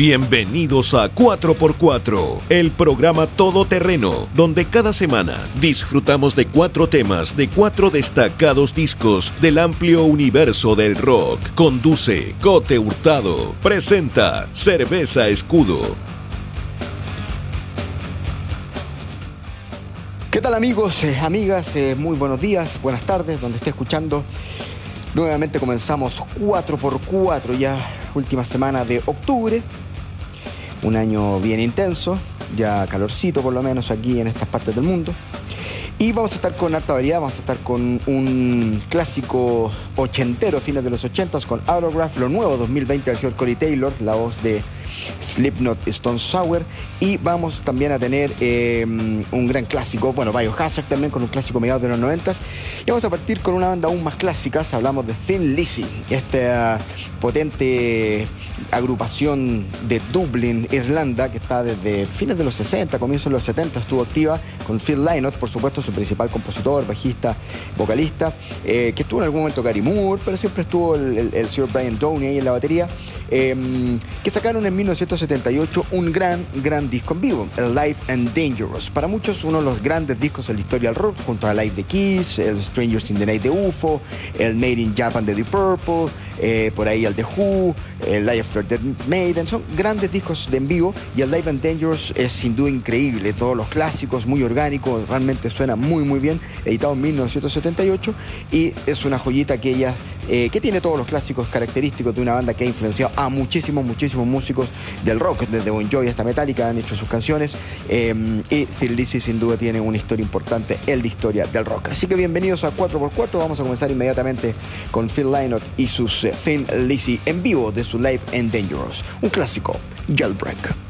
Bienvenidos 0.00 0.94
a 0.94 1.14
4x4, 1.14 2.40
el 2.48 2.70
programa 2.70 3.26
todoterreno, 3.26 4.30
donde 4.34 4.64
cada 4.64 4.94
semana 4.94 5.44
disfrutamos 5.60 6.34
de 6.34 6.46
cuatro 6.46 6.88
temas 6.88 7.36
de 7.36 7.50
cuatro 7.50 7.90
destacados 7.90 8.74
discos 8.74 9.30
del 9.42 9.58
amplio 9.58 10.04
universo 10.04 10.74
del 10.74 10.96
rock. 10.96 11.38
Conduce 11.54 12.34
Cote 12.40 12.78
Hurtado. 12.78 13.54
Presenta 13.62 14.48
Cerveza 14.54 15.28
Escudo. 15.28 15.94
¿Qué 20.30 20.40
tal 20.40 20.54
amigos, 20.54 21.04
eh, 21.04 21.18
amigas? 21.20 21.76
Eh, 21.76 21.94
muy 21.94 22.16
buenos 22.16 22.40
días, 22.40 22.80
buenas 22.80 23.02
tardes, 23.02 23.38
donde 23.38 23.58
esté 23.58 23.68
escuchando. 23.68 24.24
Nuevamente 25.12 25.60
comenzamos 25.60 26.22
4x4 26.40 27.58
ya, 27.58 27.76
última 28.14 28.44
semana 28.44 28.82
de 28.86 29.02
octubre 29.04 29.62
un 30.82 30.96
año 30.96 31.40
bien 31.40 31.60
intenso, 31.60 32.18
ya 32.56 32.86
calorcito 32.86 33.42
por 33.42 33.52
lo 33.52 33.62
menos 33.62 33.90
aquí 33.90 34.20
en 34.20 34.26
estas 34.26 34.48
partes 34.48 34.74
del 34.74 34.84
mundo. 34.84 35.12
Y 35.98 36.12
vamos 36.12 36.32
a 36.32 36.36
estar 36.36 36.56
con 36.56 36.74
alta 36.74 36.94
variedad, 36.94 37.20
vamos 37.20 37.36
a 37.36 37.40
estar 37.40 37.58
con 37.58 38.00
un 38.06 38.80
clásico 38.88 39.70
ochentero, 39.96 40.58
fines 40.58 40.82
de 40.82 40.88
los 40.88 41.04
ochentas, 41.04 41.44
con 41.44 41.60
Autograph, 41.66 42.16
lo 42.16 42.30
nuevo 42.30 42.56
2020 42.56 43.10
del 43.10 43.20
señor 43.20 43.36
Corey 43.36 43.54
Taylor, 43.54 43.92
la 44.00 44.14
voz 44.14 44.42
de 44.42 44.62
Slipknot 45.20 45.86
Stone 45.88 46.18
Sour. 46.18 46.62
Y 47.00 47.16
vamos 47.16 47.60
también 47.64 47.92
a 47.92 47.98
tener 47.98 48.34
em, 48.40 49.24
un 49.32 49.46
gran 49.46 49.64
clásico, 49.64 50.12
bueno, 50.12 50.32
Biohazard 50.32 50.86
también 50.86 51.10
con 51.10 51.22
un 51.22 51.28
clásico 51.28 51.60
mediados 51.60 51.82
de 51.82 51.88
los 51.88 51.98
90 51.98 52.32
Y 52.86 52.90
vamos 52.90 53.04
a 53.04 53.10
partir 53.10 53.40
con 53.40 53.54
una 53.54 53.68
banda 53.68 53.88
aún 53.88 54.02
más 54.02 54.16
clásica, 54.16 54.62
hablamos 54.72 55.06
de 55.06 55.14
Thin 55.14 55.54
Lizzy, 55.54 55.84
esta 56.10 56.78
potente 57.20 58.26
agrupación 58.70 59.66
de 59.88 60.00
Dublin, 60.12 60.68
Irlanda, 60.70 61.30
que 61.30 61.38
está 61.38 61.62
desde 61.62 62.06
fines 62.06 62.36
de 62.36 62.44
los 62.44 62.54
60, 62.54 62.98
comienzos 62.98 63.26
de 63.26 63.30
los 63.30 63.44
70, 63.44 63.80
estuvo 63.80 64.02
activa 64.02 64.40
con 64.66 64.78
Phil 64.78 65.04
Lynott, 65.04 65.34
por 65.36 65.48
supuesto, 65.48 65.82
su 65.82 65.92
principal 65.92 66.30
compositor, 66.30 66.86
bajista, 66.86 67.36
vocalista, 67.76 68.34
eh, 68.64 68.92
que 68.94 69.02
estuvo 69.02 69.20
en 69.20 69.24
algún 69.24 69.40
momento 69.40 69.62
Gary 69.62 69.82
Moore, 69.82 70.20
pero 70.24 70.36
siempre 70.36 70.62
estuvo 70.62 70.94
el, 70.94 71.32
el, 71.32 71.48
señor 71.48 71.72
Brian 71.72 71.98
Downey 71.98 72.28
ahí 72.28 72.38
en 72.38 72.44
la 72.44 72.52
batería, 72.52 72.88
em, 73.30 73.98
que 74.22 74.30
sacaron 74.30 74.64
en 74.66 74.76
1978 74.90 75.86
un 75.92 76.10
gran, 76.10 76.44
gran 76.62 76.90
disco 76.90 77.14
en 77.14 77.20
vivo, 77.20 77.48
el 77.56 77.74
Live 77.74 77.96
and 78.08 78.34
Dangerous. 78.34 78.90
Para 78.90 79.06
muchos, 79.06 79.44
uno 79.44 79.58
de 79.58 79.64
los 79.64 79.80
grandes 79.80 80.18
discos 80.18 80.48
en 80.48 80.56
la 80.56 80.62
historia 80.62 80.88
del 80.90 80.96
rock, 80.96 81.16
junto 81.24 81.46
a 81.46 81.54
Live 81.54 81.74
the 81.76 81.84
Kiss, 81.84 82.40
el 82.40 82.60
Strangers 82.60 83.08
in 83.10 83.16
the 83.16 83.26
Night 83.26 83.42
de 83.42 83.50
UFO, 83.50 84.00
el 84.36 84.56
Made 84.56 84.80
in 84.80 84.94
Japan 84.96 85.24
de 85.24 85.36
The 85.36 85.44
Purple, 85.44 86.12
eh, 86.42 86.72
por 86.74 86.88
ahí 86.88 87.04
el 87.04 87.14
The 87.14 87.24
Who, 87.24 87.74
el 88.06 88.26
Live 88.26 88.40
After 88.40 88.66
Dead 88.66 88.80
Maiden, 89.06 89.46
son 89.46 89.62
grandes 89.76 90.10
discos 90.10 90.48
de 90.50 90.56
en 90.56 90.66
vivo 90.66 90.94
y 91.16 91.22
el 91.22 91.30
Live 91.30 91.48
and 91.50 91.62
Dangerous 91.62 92.12
es 92.16 92.32
sin 92.32 92.56
duda 92.56 92.70
increíble, 92.70 93.32
todos 93.32 93.56
los 93.56 93.68
clásicos, 93.68 94.26
muy 94.26 94.42
orgánico, 94.42 95.04
realmente 95.08 95.50
suena 95.50 95.76
muy 95.76 96.02
muy 96.02 96.18
bien, 96.18 96.40
editado 96.64 96.94
en 96.94 97.02
1978 97.02 98.14
y 98.50 98.72
es 98.86 99.04
una 99.04 99.18
joyita 99.18 99.60
que 99.60 99.70
ella, 99.70 99.94
eh, 100.28 100.48
que 100.50 100.60
tiene 100.60 100.80
todos 100.80 100.98
los 100.98 101.06
clásicos 101.06 101.48
característicos 101.48 102.14
de 102.14 102.22
una 102.22 102.32
banda 102.32 102.54
que 102.54 102.64
ha 102.64 102.66
influenciado 102.66 103.12
a 103.16 103.28
muchísimos, 103.28 103.84
muchísimos 103.84 104.26
músicos 104.26 104.68
del 105.04 105.20
rock, 105.20 105.46
desde 105.48 105.70
Bon 105.70 105.88
Jovi 105.90 106.08
hasta 106.08 106.24
Metallica 106.24 106.68
han 106.68 106.78
hecho 106.78 106.94
sus 106.94 107.08
canciones 107.08 107.56
eh, 107.88 108.42
y 108.50 108.66
Phil 108.66 108.96
Lizzy 108.96 109.20
sin 109.20 109.40
duda 109.40 109.56
tiene 109.56 109.80
una 109.80 109.96
historia 109.96 110.22
importante 110.22 110.78
en 110.86 111.00
la 111.00 111.06
historia 111.06 111.46
del 111.46 111.64
rock. 111.64 111.90
Así 111.90 112.06
que 112.06 112.14
bienvenidos 112.14 112.64
a 112.64 112.74
4x4, 112.74 113.38
vamos 113.38 113.60
a 113.60 113.62
comenzar 113.62 113.90
inmediatamente 113.90 114.54
con 114.90 115.08
Phil 115.08 115.30
Lynott 115.30 115.62
y 115.76 115.86
sus 115.86 116.26
Thin 116.44 116.66
Lizzy 116.86 117.20
en 117.26 117.42
vivo 117.42 117.72
de 117.72 117.84
su 117.84 117.98
Life 117.98 118.36
and 118.36 118.52
Dangerous, 118.52 119.04
un 119.22 119.30
clásico, 119.30 119.76
Jailbreak. 120.14 120.89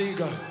siga. 0.00 0.49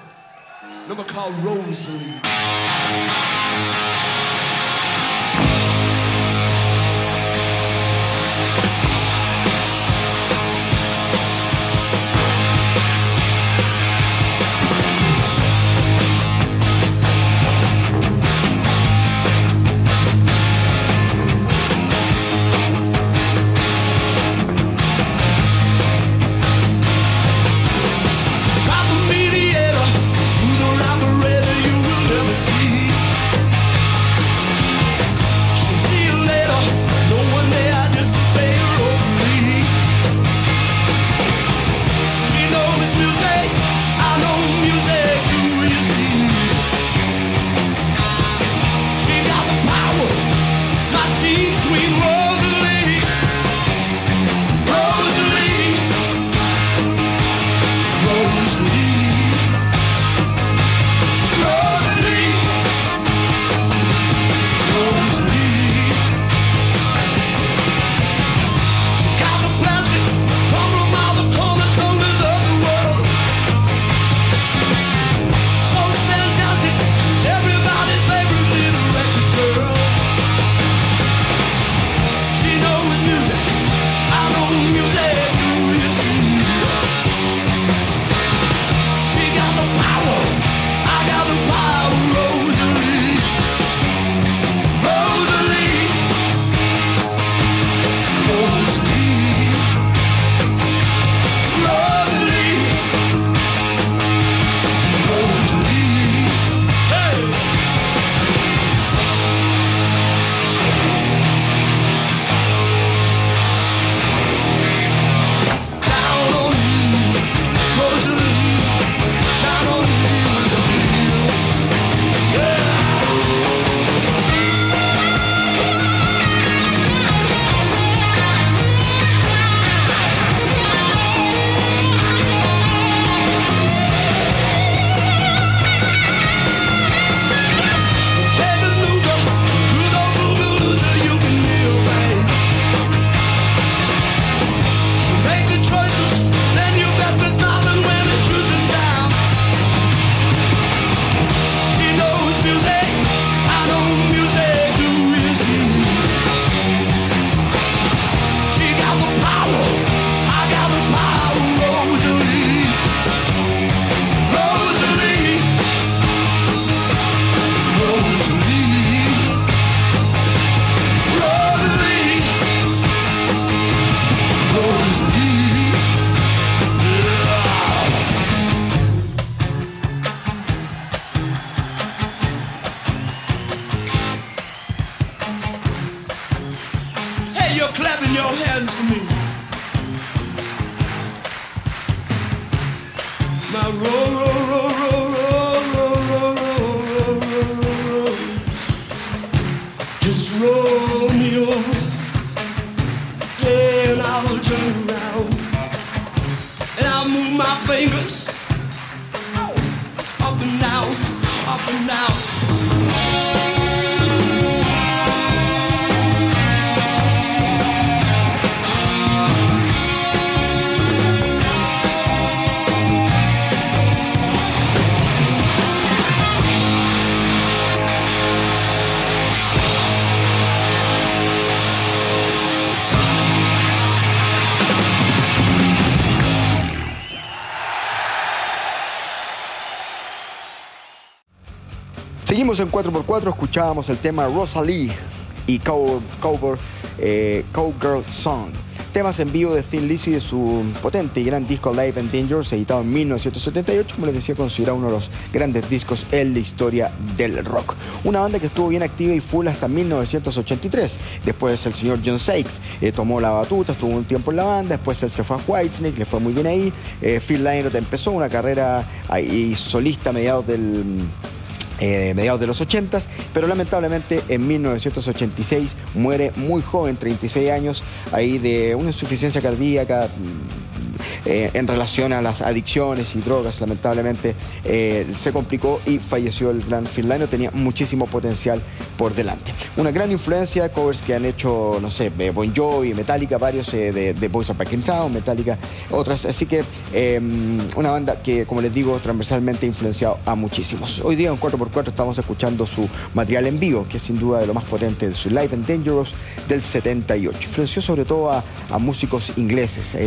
En 242.60 242.70
4x4, 242.70 243.30
escuchábamos 243.30 243.88
el 243.88 243.98
tema 244.00 244.28
Rosalie 244.28 244.92
y 245.48 245.60
Cow- 245.60 246.02
eh, 246.98 247.46
Cowgirl 247.54 248.04
Song. 248.12 248.50
Temas 248.92 249.18
en 249.22 249.32
vivo 249.32 249.54
de 249.54 249.64
Thin 249.64 249.88
Lizzy 249.88 250.12
de 250.12 250.20
su 250.20 250.64
potente 250.82 251.22
y 251.22 251.24
gran 251.24 251.48
disco 251.48 251.72
Live 251.72 251.94
and 251.98 252.12
Dangerous, 252.12 252.52
editado 252.52 252.82
en 252.82 252.92
1978, 252.92 253.96
como 253.96 254.08
les 254.08 254.16
decía, 254.16 254.36
considerado 254.36 254.78
uno 254.78 254.88
de 254.88 254.94
los 254.94 255.10
grandes 255.32 255.70
discos 255.70 256.06
en 256.12 256.34
la 256.34 256.40
historia 256.40 256.92
del 257.16 257.46
rock. 257.46 257.76
Una 258.04 258.20
banda 258.22 258.40
que 258.40 258.48
estuvo 258.48 258.68
bien 258.68 258.84
activa 258.84 259.14
y 259.14 259.22
full 259.22 259.48
hasta 259.48 259.70
1983. 259.70 260.98
Después 261.24 261.66
el 261.66 261.74
señor 261.74 262.00
John 262.04 262.20
Sykes 262.20 262.62
eh, 262.82 262.92
tomó 262.92 263.22
la 263.22 263.30
batuta, 263.30 263.72
estuvo 263.72 263.92
un 263.92 264.04
tiempo 264.04 264.32
en 264.32 264.38
la 264.38 264.44
banda, 264.44 264.76
después 264.76 265.02
él 265.04 265.12
se 265.12 265.24
fue 265.24 265.38
a 265.38 265.40
Whitesnake, 265.48 265.98
le 266.00 266.06
fue 266.06 266.20
muy 266.20 266.34
bien 266.34 266.48
ahí. 266.48 266.74
Eh, 267.02 267.22
Phil 267.26 267.42
Lynott 267.42 267.76
empezó 267.76 268.12
una 268.12 268.28
carrera 268.28 268.86
ahí 269.08 269.56
solista 269.56 270.10
a 270.10 270.14
mediados 270.14 270.46
del 270.46 270.84
eh, 271.80 272.14
mediados 272.16 272.40
de 272.40 272.48
los 272.48 272.60
80, 272.62 273.00
pero 273.34 273.48
lamentablemente 273.48 274.22
en 274.28 274.48
1986 274.48 275.76
muere 275.96 276.32
muy 276.36 276.62
joven, 276.62 276.98
36 276.98 277.50
años, 277.50 277.84
ahí 278.12 278.38
de 278.38 278.76
una 278.76 278.90
insuficiencia 278.90 279.42
cardíaca 279.42 280.08
mm, 280.08 280.69
eh, 281.26 281.50
en 281.54 281.68
relación 281.68 282.14
a 282.14 282.22
las 282.22 282.42
adicciones 282.42 283.16
y 283.16 283.22
drogas, 283.22 283.60
lamentablemente 283.62 284.36
eh, 284.64 285.08
se 285.18 285.32
complicó 285.32 285.82
y 285.86 286.00
falleció 286.00 286.52
el 286.52 286.64
gran 286.64 286.86
Lynott, 286.96 287.30
tenía 287.30 287.52
muchísimo 287.52 288.06
potencial 288.08 288.62
por 288.98 289.14
delante. 289.14 289.54
Una 289.78 289.92
gran 289.92 290.12
influencia 290.12 290.70
covers 290.70 291.02
que 291.02 291.16
han 291.16 291.26
hecho, 291.26 291.80
no 291.82 291.90
sé, 291.90 292.12
eh, 292.20 292.32
Bon 292.32 292.54
Jovi, 292.54 292.94
Metallica, 292.94 293.38
varios 293.38 293.74
eh, 293.74 293.92
de, 293.92 294.14
de 294.14 294.28
Boys 294.28 294.50
of 294.50 294.58
Back 294.58 294.74
in 294.74 294.84
Town, 294.84 295.14
Metallica, 295.14 295.58
otras, 295.90 296.26
así 296.26 296.46
que 296.46 296.64
eh, 296.94 297.20
una 297.76 297.92
banda 297.92 298.22
que, 298.22 298.46
como 298.46 298.62
les 298.62 298.74
digo, 298.74 298.98
transversalmente 299.00 299.66
ha 299.66 299.70
influenciado 299.70 300.20
a 300.26 300.36
muchísimos. 300.36 301.00
Hoy 301.04 301.16
día 301.16 301.30
en 301.30 301.40
4x4 301.40 301.90
estamos 301.90 302.18
escuchando 302.18 302.66
su 302.66 302.88
material 303.14 303.48
en 303.48 303.60
vivo, 303.60 303.88
que 303.90 303.98
es 303.98 304.04
sin 304.04 304.20
duda 304.20 304.40
de 304.40 304.48
lo 304.48 304.54
más 304.54 304.66
potente 304.66 305.08
de 305.08 305.14
su 305.14 305.30
Live 305.30 305.50
and 305.54 305.66
Dangerous 305.66 306.14
del 306.48 306.62
78. 306.62 307.40
Influenció 307.44 307.82
sobre 307.82 308.06
todo 308.06 308.32
a, 308.32 308.44
a 308.70 308.78
músicos 308.80 309.32
ingleses, 309.38 309.98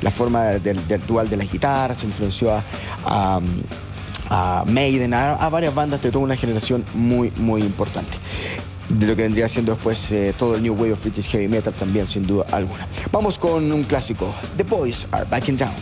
la 0.00 0.10
forma 0.10 0.41
del, 0.42 0.80
dual 1.06 1.28
de 1.28 1.36
las 1.36 1.50
guitarras, 1.50 2.02
influenció 2.04 2.52
a- 2.52 2.62
Maiden, 4.66 5.12
a, 5.12 5.34
a 5.34 5.48
varias 5.50 5.74
bandas 5.74 6.00
de 6.02 6.10
toda 6.10 6.24
una 6.24 6.36
generación 6.36 6.84
muy, 6.94 7.30
muy 7.36 7.60
importante. 7.62 8.12
De 8.88 9.06
lo 9.06 9.14
que 9.16 9.22
vendría 9.22 9.48
siendo 9.48 9.72
después 9.74 10.10
eh, 10.10 10.34
todo 10.38 10.54
el 10.54 10.62
New 10.62 10.74
Wave 10.74 10.92
of 10.94 11.02
British 11.02 11.26
Heavy 11.28 11.48
Metal 11.48 11.72
también, 11.72 12.08
sin 12.08 12.26
duda 12.26 12.46
alguna. 12.50 12.86
Vamos 13.10 13.38
con 13.38 13.70
un 13.72 13.84
clásico, 13.84 14.34
The 14.56 14.62
Boys 14.64 15.06
Are 15.12 15.24
Back 15.24 15.48
in 15.48 15.56
Town. 15.56 15.72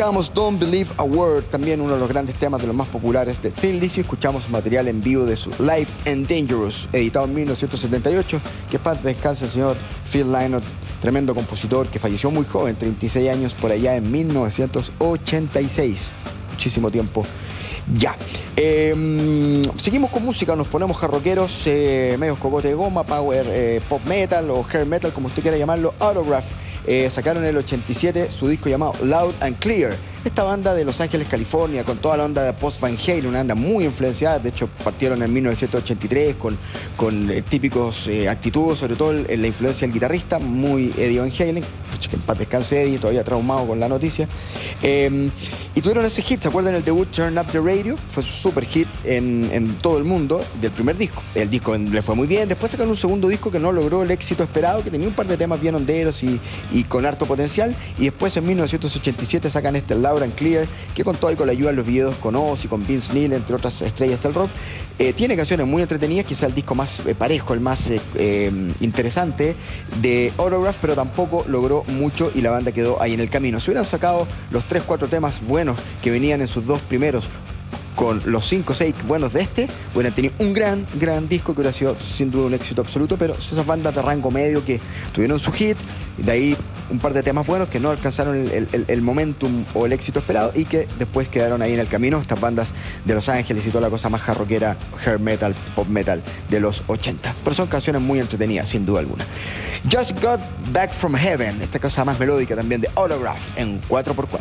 Escuchábamos 0.00 0.32
Don't 0.32 0.58
Believe 0.58 0.88
a 0.96 1.02
Word, 1.02 1.44
también 1.50 1.78
uno 1.82 1.92
de 1.92 2.00
los 2.00 2.08
grandes 2.08 2.34
temas 2.36 2.62
de 2.62 2.66
los 2.66 2.74
más 2.74 2.88
populares 2.88 3.42
de 3.42 3.50
Thin 3.50 3.78
Lizzy. 3.78 4.00
Escuchamos 4.00 4.48
material 4.48 4.88
en 4.88 5.02
vivo 5.02 5.26
de 5.26 5.36
su 5.36 5.50
Life 5.58 5.92
and 6.10 6.26
Dangerous, 6.26 6.88
editado 6.90 7.26
en 7.26 7.34
1978. 7.34 8.40
Que 8.70 8.78
paz 8.78 9.02
descanse 9.02 9.44
el 9.44 9.50
señor 9.50 9.76
Phil 10.10 10.32
Lynott, 10.32 10.64
tremendo 11.02 11.34
compositor 11.34 11.86
que 11.88 11.98
falleció 11.98 12.30
muy 12.30 12.46
joven, 12.46 12.76
36 12.76 13.28
años 13.28 13.52
por 13.52 13.72
allá 13.72 13.94
en 13.94 14.10
1986. 14.10 16.08
Muchísimo 16.52 16.90
tiempo 16.90 17.26
ya. 17.94 18.16
Eh, 18.56 19.62
seguimos 19.76 20.10
con 20.10 20.24
música, 20.24 20.56
nos 20.56 20.68
ponemos 20.68 20.96
jarroqueros, 20.96 21.66
eh, 21.66 22.16
medios 22.18 22.38
cocote 22.38 22.68
de 22.68 22.74
goma, 22.74 23.04
power 23.04 23.46
eh, 23.50 23.82
pop 23.86 24.00
metal 24.06 24.48
o 24.48 24.64
hair 24.72 24.86
metal, 24.86 25.12
como 25.12 25.28
usted 25.28 25.42
quiera 25.42 25.58
llamarlo, 25.58 25.92
Autograph. 25.98 26.46
Eh, 26.86 27.08
sacaron 27.10 27.44
en 27.44 27.50
el 27.50 27.56
87 27.58 28.30
su 28.30 28.48
disco 28.48 28.68
llamado 28.68 28.94
Loud 29.02 29.34
and 29.40 29.58
Clear. 29.58 29.96
Esta 30.24 30.42
banda 30.42 30.74
de 30.74 30.84
Los 30.84 31.00
Ángeles, 31.00 31.28
California, 31.28 31.82
con 31.84 31.98
toda 31.98 32.16
la 32.16 32.24
onda 32.24 32.42
de 32.42 32.52
Post 32.52 32.80
Van 32.80 32.96
Halen, 32.96 33.26
una 33.26 33.38
banda 33.38 33.54
muy 33.54 33.84
influenciada, 33.84 34.38
de 34.38 34.50
hecho 34.50 34.68
partieron 34.84 35.22
en 35.22 35.32
1983 35.32 36.36
con, 36.36 36.58
con 36.96 37.30
eh, 37.30 37.40
típicos 37.40 38.06
eh, 38.06 38.28
actitudes, 38.28 38.78
sobre 38.78 38.96
todo 38.96 39.14
en 39.14 39.40
la 39.40 39.46
influencia 39.46 39.86
del 39.86 39.94
guitarrista, 39.94 40.38
muy 40.38 40.92
Eddie 40.98 41.20
Van 41.20 41.32
Halen, 41.32 41.64
que 42.08 42.16
en 42.16 42.22
paz 42.22 42.38
descanse 42.38 42.82
Eddie, 42.82 42.98
todavía 42.98 43.24
traumado 43.24 43.66
con 43.66 43.80
la 43.80 43.88
noticia. 43.88 44.28
Eh, 44.82 45.30
y 45.74 45.80
tuvieron 45.80 46.04
ese 46.04 46.22
hit, 46.22 46.42
¿se 46.42 46.48
acuerdan 46.48 46.74
el 46.74 46.84
debut 46.84 47.10
Turn 47.10 47.38
Up 47.38 47.46
the 47.52 47.60
Radio? 47.60 47.96
Fue 48.10 48.22
su 48.22 48.30
super 48.30 48.64
hit 48.64 48.88
en, 49.04 49.48
en 49.52 49.76
todo 49.78 49.98
el 49.98 50.04
mundo 50.04 50.40
del 50.60 50.72
primer 50.72 50.96
disco. 50.96 51.22
El 51.34 51.48
disco 51.48 51.76
le 51.76 52.02
fue 52.02 52.14
muy 52.14 52.26
bien, 52.26 52.48
después 52.48 52.72
sacaron 52.72 52.90
un 52.90 52.96
segundo 52.96 53.28
disco 53.28 53.50
que 53.50 53.58
no 53.58 53.72
logró 53.72 54.02
el 54.02 54.10
éxito 54.10 54.42
esperado, 54.42 54.82
que 54.82 54.90
tenía 54.90 55.08
un 55.08 55.14
par 55.14 55.26
de 55.26 55.36
temas 55.36 55.60
bien 55.60 55.74
honderos 55.74 56.22
y, 56.22 56.40
y 56.72 56.84
con 56.84 57.06
harto 57.06 57.26
potencial, 57.26 57.76
y 57.98 58.04
después 58.04 58.36
en 58.36 58.46
1987 58.46 59.50
sacan 59.50 59.76
este 59.76 59.94
Loud 59.94 60.22
and 60.22 60.34
Clear, 60.34 60.66
que 60.94 61.04
con 61.04 61.16
todo 61.16 61.30
y 61.30 61.36
con 61.36 61.46
la 61.46 61.52
ayuda 61.52 61.70
de 61.70 61.76
los 61.76 61.86
videos 61.86 62.14
con 62.16 62.34
Ozzy, 62.36 62.68
con 62.68 62.86
Vince 62.86 63.12
Neil, 63.12 63.32
entre 63.32 63.56
otras 63.56 63.80
estrellas 63.82 64.22
del 64.22 64.34
rock, 64.34 64.50
eh, 64.98 65.12
tiene 65.12 65.36
canciones 65.36 65.66
muy 65.66 65.82
entretenidas, 65.82 66.26
quizá 66.26 66.46
el 66.46 66.54
disco 66.54 66.74
más 66.74 67.00
eh, 67.06 67.14
parejo, 67.14 67.54
el 67.54 67.60
más 67.60 67.90
eh, 67.90 68.72
interesante 68.80 69.56
de 70.00 70.32
Autograph, 70.36 70.76
pero 70.80 70.94
tampoco 70.94 71.44
logró 71.48 71.84
mucho 71.90 72.30
y 72.34 72.40
la 72.40 72.50
banda 72.50 72.72
quedó 72.72 73.00
ahí 73.00 73.14
en 73.14 73.20
el 73.20 73.30
camino. 73.30 73.60
Si 73.60 73.70
hubieran 73.70 73.84
sacado 73.84 74.26
los 74.50 74.64
3-4 74.68 75.08
temas 75.08 75.46
buenos 75.46 75.78
que 76.02 76.10
venían 76.10 76.40
en 76.40 76.46
sus 76.46 76.66
dos 76.66 76.80
primeros 76.80 77.28
con 78.00 78.22
los 78.24 78.48
5 78.48 78.72
o 78.72 78.74
6 78.74 78.94
buenos 79.06 79.34
de 79.34 79.42
este, 79.42 79.68
hubieran 79.94 80.14
tenido 80.14 80.32
un 80.38 80.54
gran, 80.54 80.86
gran 80.98 81.28
disco 81.28 81.52
que 81.54 81.60
hubiera 81.60 81.76
sido 81.76 81.98
sin 82.00 82.30
duda 82.30 82.46
un 82.46 82.54
éxito 82.54 82.80
absoluto, 82.80 83.18
pero 83.18 83.34
esas 83.34 83.66
bandas 83.66 83.94
de 83.94 84.00
rango 84.00 84.30
medio 84.30 84.64
que 84.64 84.80
tuvieron 85.12 85.38
su 85.38 85.52
hit, 85.52 85.76
y 86.16 86.22
de 86.22 86.32
ahí 86.32 86.56
un 86.88 86.98
par 86.98 87.12
de 87.12 87.22
temas 87.22 87.46
buenos 87.46 87.68
que 87.68 87.78
no 87.78 87.90
alcanzaron 87.90 88.36
el, 88.36 88.68
el- 88.88 89.02
momentum 89.02 89.66
o 89.74 89.84
el 89.84 89.92
éxito 89.92 90.20
esperado 90.20 90.50
y 90.54 90.64
que 90.64 90.88
después 90.98 91.28
quedaron 91.28 91.60
ahí 91.60 91.74
en 91.74 91.78
el 91.78 91.88
camino, 91.88 92.18
estas 92.18 92.40
bandas 92.40 92.72
de 93.04 93.12
Los 93.12 93.28
Ángeles 93.28 93.66
y 93.66 93.68
toda 93.68 93.82
la 93.82 93.90
cosa 93.90 94.08
más 94.08 94.22
jarroquera, 94.22 94.78
hair 95.04 95.18
metal, 95.20 95.54
pop 95.76 95.86
metal 95.86 96.22
de 96.48 96.58
los 96.58 96.82
80. 96.86 97.34
Pero 97.44 97.54
son 97.54 97.66
canciones 97.68 98.00
muy 98.00 98.18
entretenidas, 98.18 98.70
sin 98.70 98.86
duda 98.86 99.00
alguna. 99.00 99.26
Just 99.92 100.18
Got 100.22 100.40
Back 100.72 100.94
From 100.94 101.14
Heaven, 101.16 101.60
esta 101.60 101.78
cosa 101.78 102.02
más 102.06 102.18
melódica 102.18 102.56
también 102.56 102.80
de 102.80 102.88
Autograph 102.96 103.58
en 103.58 103.78
4x4. 103.82 104.38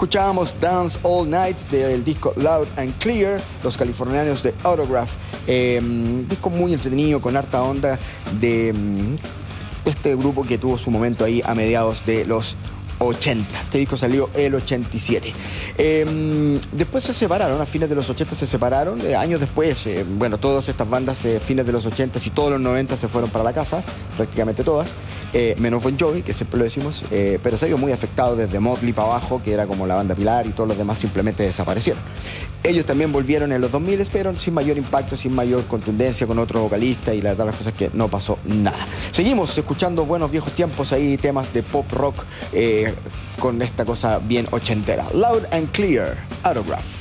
Escuchábamos 0.00 0.58
Dance 0.58 0.98
All 1.02 1.28
Night 1.28 1.58
del 1.70 2.02
disco 2.02 2.32
Loud 2.38 2.66
and 2.78 2.96
Clear, 3.00 3.38
los 3.62 3.76
californianos 3.76 4.42
de 4.42 4.54
Autograph. 4.62 5.10
Eh, 5.46 5.78
disco 6.26 6.48
muy 6.48 6.72
entretenido, 6.72 7.20
con 7.20 7.36
harta 7.36 7.62
onda 7.62 7.98
de 8.40 8.72
mm, 8.72 9.16
este 9.84 10.16
grupo 10.16 10.42
que 10.42 10.56
tuvo 10.56 10.78
su 10.78 10.90
momento 10.90 11.22
ahí 11.22 11.42
a 11.44 11.54
mediados 11.54 12.06
de 12.06 12.24
los 12.24 12.56
80. 13.00 13.60
Este 13.62 13.78
disco 13.78 13.96
salió 13.96 14.30
el 14.34 14.54
87. 14.54 15.32
Eh, 15.76 16.60
después 16.72 17.04
se 17.04 17.12
separaron, 17.12 17.60
a 17.60 17.66
fines 17.66 17.88
de 17.88 17.94
los 17.94 18.08
80 18.08 18.34
se 18.34 18.46
separaron. 18.46 19.00
Eh, 19.00 19.16
años 19.16 19.40
después, 19.40 19.86
eh, 19.86 20.04
bueno, 20.08 20.38
todas 20.38 20.68
estas 20.68 20.88
bandas, 20.88 21.24
eh, 21.24 21.40
fines 21.40 21.66
de 21.66 21.72
los 21.72 21.86
80 21.86 22.20
y 22.24 22.30
todos 22.30 22.52
los 22.52 22.60
90 22.60 22.96
se 22.96 23.08
fueron 23.08 23.30
para 23.30 23.44
la 23.44 23.52
casa, 23.52 23.82
prácticamente 24.16 24.62
todas. 24.62 24.88
Menos 25.58 25.84
Bon 25.84 25.96
Jovi, 25.96 26.22
que 26.22 26.34
siempre 26.34 26.58
lo 26.58 26.64
decimos, 26.64 27.04
pero 27.08 27.56
se 27.56 27.66
vio 27.66 27.78
muy 27.78 27.92
afectado 27.92 28.34
desde 28.34 28.58
Motley 28.58 28.92
para 28.92 29.12
abajo, 29.12 29.40
que 29.44 29.52
era 29.52 29.64
como 29.64 29.86
la 29.86 29.94
banda 29.94 30.12
pilar, 30.16 30.44
y 30.44 30.50
todos 30.50 30.68
los 30.68 30.76
demás 30.76 30.98
simplemente 30.98 31.44
desaparecieron. 31.44 32.02
Ellos 32.64 32.84
también 32.84 33.12
volvieron 33.12 33.52
en 33.52 33.60
los 33.60 33.70
2000, 33.70 34.08
pero 34.12 34.34
sin 34.36 34.54
mayor 34.54 34.76
impacto, 34.76 35.16
sin 35.16 35.32
mayor 35.32 35.64
contundencia, 35.66 36.26
con 36.26 36.40
otro 36.40 36.62
vocalista, 36.62 37.14
y 37.14 37.22
la 37.22 37.30
verdad 37.30 37.46
las 37.46 37.56
cosas 37.56 37.74
que 37.74 37.90
no 37.94 38.08
pasó 38.08 38.40
nada. 38.44 38.84
Seguimos 39.12 39.56
escuchando 39.56 40.04
buenos 40.04 40.32
viejos 40.32 40.52
tiempos 40.52 40.92
ahí, 40.92 41.16
temas 41.16 41.52
de 41.54 41.62
pop 41.62 41.90
rock, 41.92 42.24
con 43.38 43.62
esta 43.62 43.84
cosa 43.84 44.18
bien 44.18 44.46
ochentera. 44.50 45.06
Loud 45.14 45.46
and 45.52 45.70
Clear, 45.72 46.16
Autograph. 46.42 46.99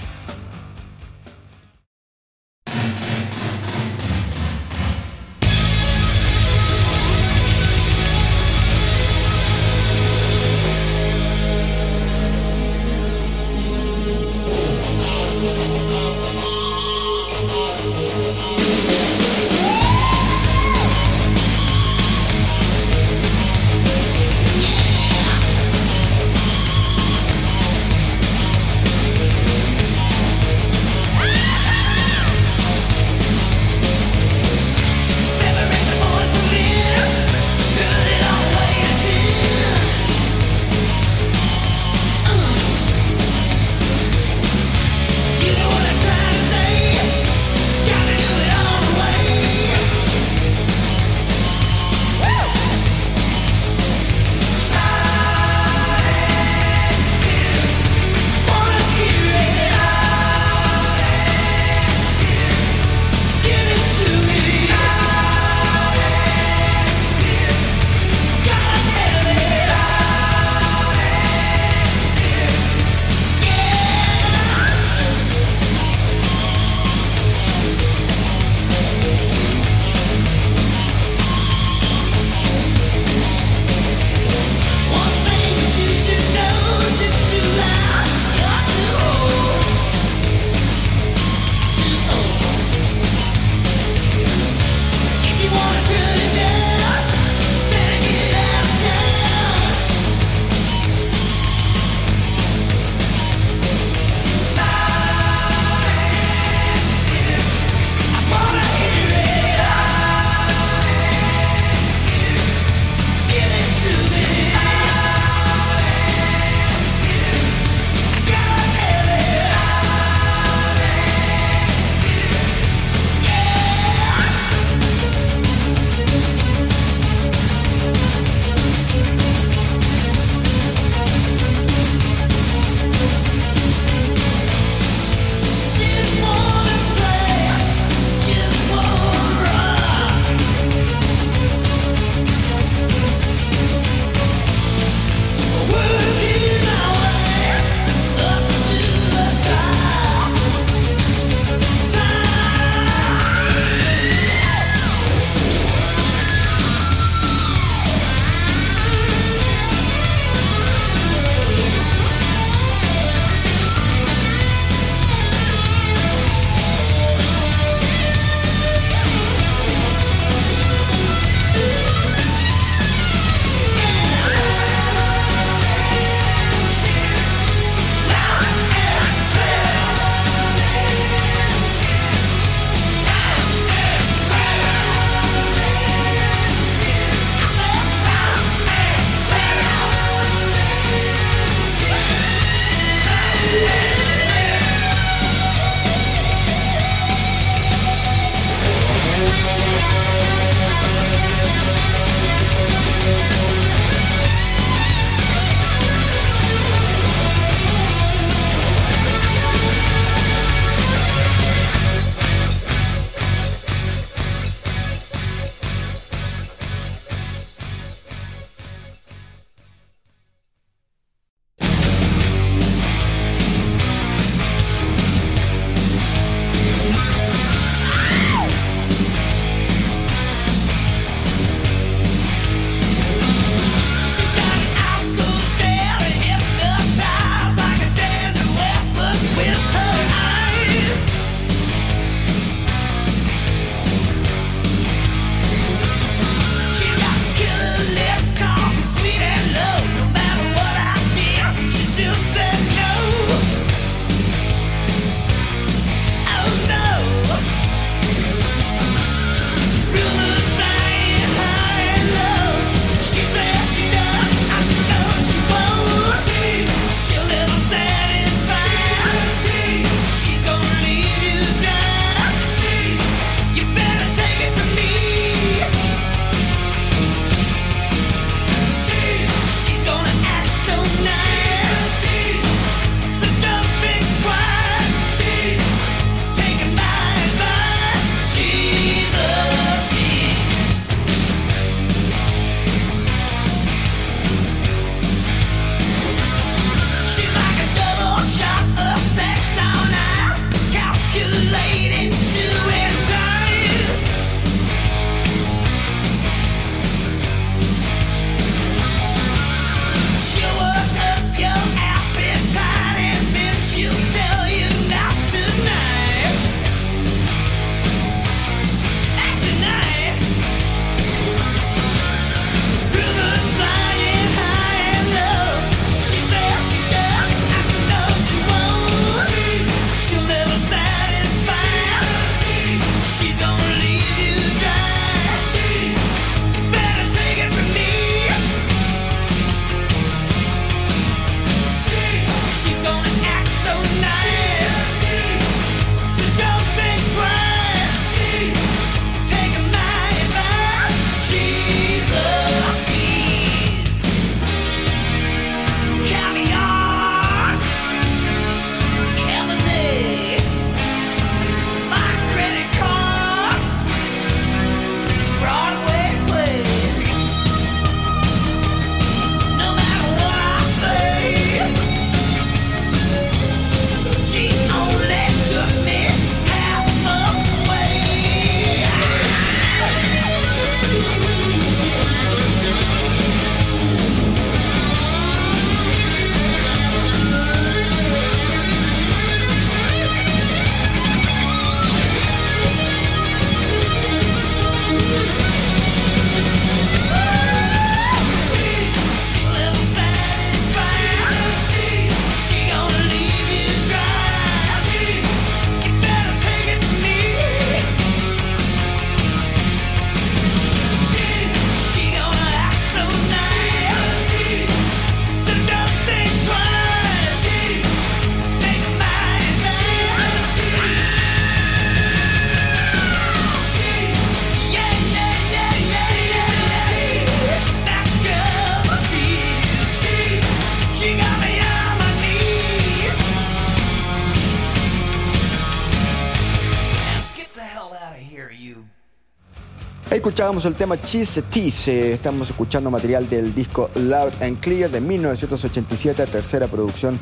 El 440.66 440.76
tema 440.76 440.99
Cheese 441.01 441.43
Tease. 441.43 442.12
Estamos 442.12 442.49
escuchando 442.49 442.91
material 442.91 443.30
del 443.30 443.55
disco 443.55 443.89
Loud 443.95 444.34
and 444.41 444.60
Clear 444.60 444.91
de 444.91 444.99
1987, 444.99 446.26
tercera 446.26 446.68
producción 446.68 447.18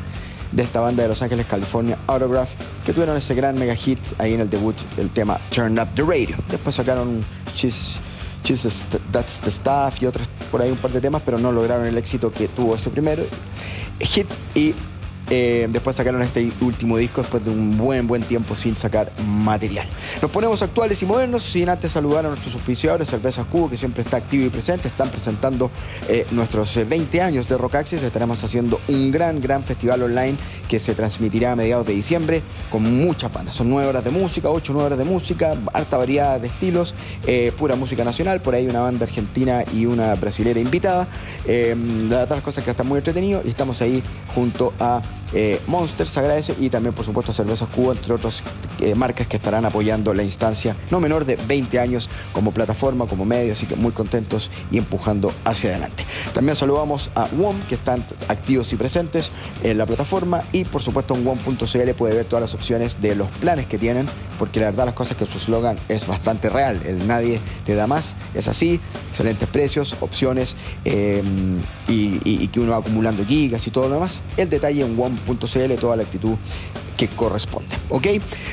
de 0.52 0.64
esta 0.64 0.80
banda 0.80 1.04
de 1.04 1.10
Los 1.10 1.22
Ángeles, 1.22 1.46
California, 1.46 2.00
Autograph, 2.08 2.50
que 2.84 2.94
tuvieron 2.94 3.16
ese 3.16 3.36
gran 3.36 3.54
mega 3.54 3.76
hit 3.76 4.00
ahí 4.18 4.34
en 4.34 4.40
el 4.40 4.50
debut 4.50 4.76
del 4.96 5.12
tema 5.12 5.40
Turn 5.52 5.78
Up 5.78 5.90
the 5.94 6.02
Radio. 6.02 6.36
Después 6.50 6.76
sacaron 6.76 7.24
Cheese, 7.54 8.00
Cheese 8.44 8.88
That's 9.12 9.40
the 9.42 9.52
Stuff 9.52 10.02
y 10.02 10.08
otros 10.08 10.28
por 10.50 10.64
ahí 10.64 10.72
un 10.72 10.78
par 10.78 10.92
de 10.92 11.00
temas, 11.00 11.22
pero 11.24 11.38
no 11.38 11.52
lograron 11.52 11.86
el 11.86 11.98
éxito 11.98 12.32
que 12.32 12.48
tuvo 12.48 12.74
ese 12.74 12.90
primer 12.90 13.28
hit 14.00 14.28
y 14.56 14.74
eh, 15.30 15.68
después 15.70 15.96
sacaron 15.96 16.22
este 16.22 16.52
último 16.62 16.98
disco 16.98 17.22
después 17.22 17.44
de 17.44 17.52
un 17.52 17.78
buen, 17.78 18.08
buen 18.08 18.24
tiempo 18.24 18.56
sin 18.56 18.78
sacar 18.78 19.12
material. 19.26 19.88
Nos 20.22 20.32
ponemos 20.32 20.62
actuales 20.62 21.02
y 21.02 21.06
modernos, 21.06 21.44
sin 21.44 21.70
antes 21.70 21.92
saludar 21.92 22.26
a 22.26 22.30
nuestros 22.30 22.54
auspiciadores, 22.56 23.10
Cervezas 23.10 23.46
Cubo, 23.48 23.70
que 23.70 23.78
siempre 23.78 24.04
está 24.04 24.18
activo 24.18 24.46
y 24.46 24.50
presente. 24.50 24.88
Están 24.88 25.10
presentando 25.10 25.70
eh, 26.08 26.26
nuestros 26.32 26.76
20 26.88 27.22
años 27.22 27.48
de 27.48 27.58
Rock 27.58 27.76
Access. 27.76 28.04
Estaremos 28.04 28.44
haciendo 28.44 28.80
un 28.88 29.12
gran, 29.12 29.42
gran 29.42 29.64
festival 29.64 30.04
online 30.04 30.38
que 30.68 30.80
se 30.80 30.94
transmitirá 30.96 31.54
a 31.54 31.56
mediados 31.56 31.86
de 31.86 31.94
diciembre 31.94 32.42
con 32.70 32.84
muchas 32.84 33.32
bandas. 33.32 33.56
Son 33.56 33.70
9 33.70 33.90
horas 33.90 34.04
de 34.04 34.12
música, 34.12 34.50
8 34.50 34.74
9 34.74 34.86
horas 34.86 35.00
de 35.00 35.06
música, 35.06 35.56
harta 35.74 35.98
variedad 35.98 36.40
de 36.40 36.48
estilos, 36.48 36.96
eh, 37.26 37.52
pura 37.58 37.76
música 37.76 38.04
nacional. 38.04 38.42
Por 38.42 38.56
ahí 38.56 38.68
una 38.68 38.82
banda 38.82 39.06
argentina 39.06 39.64
y 39.74 39.86
una 39.86 40.16
brasilera 40.16 40.60
invitada. 40.60 41.08
Eh, 41.46 41.76
de 41.78 42.16
otras 42.16 42.42
cosas 42.42 42.64
que 42.64 42.72
están 42.72 42.88
muy 42.88 42.98
entretenidos 42.98 43.46
y 43.46 43.50
estamos 43.50 43.82
ahí 43.82 44.04
junto 44.34 44.74
a 44.80 45.02
eh, 45.34 45.62
Monster 45.68 46.08
se 46.08 46.20
agradece 46.20 46.56
y 46.60 46.70
también 46.70 46.94
por 46.94 47.06
supuesto 47.06 47.34
Cervezas 47.34 47.70
Cuba, 47.70 47.94
entre 47.94 48.14
otras 48.14 48.44
eh, 48.80 48.96
marcas 48.96 49.28
que 49.28 49.38
estarán 49.38 49.66
apoyando 49.66 50.14
la 50.14 50.24
instancia 50.24 50.76
no 50.92 51.00
menor 51.00 51.26
de 51.26 51.36
20 51.36 51.80
años 51.80 52.10
como 52.34 52.52
plataforma, 52.52 53.08
como 53.08 53.26
medio, 53.26 53.54
así 53.54 53.66
que 53.66 53.76
muy 53.76 53.92
contentos 53.92 54.50
y 54.72 54.78
empujando 54.78 55.32
hacia 55.46 55.72
adelante. 55.72 56.06
También 56.34 56.56
saludamos 56.56 57.10
a 57.16 57.28
WOM 57.34 57.60
que 57.64 57.76
están 57.76 58.06
activos 58.28 58.72
y 58.74 58.76
presentes 58.76 59.32
en 59.64 59.78
la 59.78 59.86
plataforma 59.86 60.44
y 60.52 60.66
por 60.66 60.82
supuesto 60.82 61.16
en 61.16 61.26
WOM.cl 61.26 61.92
puede 61.98 62.16
ver 62.16 62.26
todas 62.26 62.42
las 62.42 62.54
opciones 62.54 63.02
de 63.02 63.16
los 63.16 63.30
planes 63.40 63.68
que 63.68 63.78
tienen 63.78 64.08
porque 64.38 64.60
la 64.60 64.68
verdad 64.68 64.86
las 64.86 64.94
cosas 64.94 65.18
que 65.18 65.26
su 65.26 65.38
eslogan 65.38 65.78
es 65.90 66.08
bastante 66.08 66.50
real, 66.50 66.82
el 66.86 67.08
nadie 67.08 67.40
te 67.66 67.76
da 67.76 67.88
más, 67.88 68.16
es 68.34 68.48
así, 68.48 68.80
excelentes 69.10 69.50
precios, 69.50 69.96
opciones 70.00 70.56
eh, 70.86 71.24
y, 71.88 72.48
que 72.48 72.60
uno 72.60 72.72
va 72.72 72.78
acumulando 72.78 73.26
gigas 73.26 73.66
y 73.68 73.72
todo 73.72 73.90
lo 73.90 73.96
demás. 73.96 74.22
El 74.38 74.50
detalle 74.50 74.86
en 74.86 74.96
WOM.cl, 75.26 75.76
toda 75.80 75.96
la 75.96 76.04
actitud 76.04 76.36
que 76.98 77.08
corresponde. 77.08 77.76
¿Ok? 77.90 78.08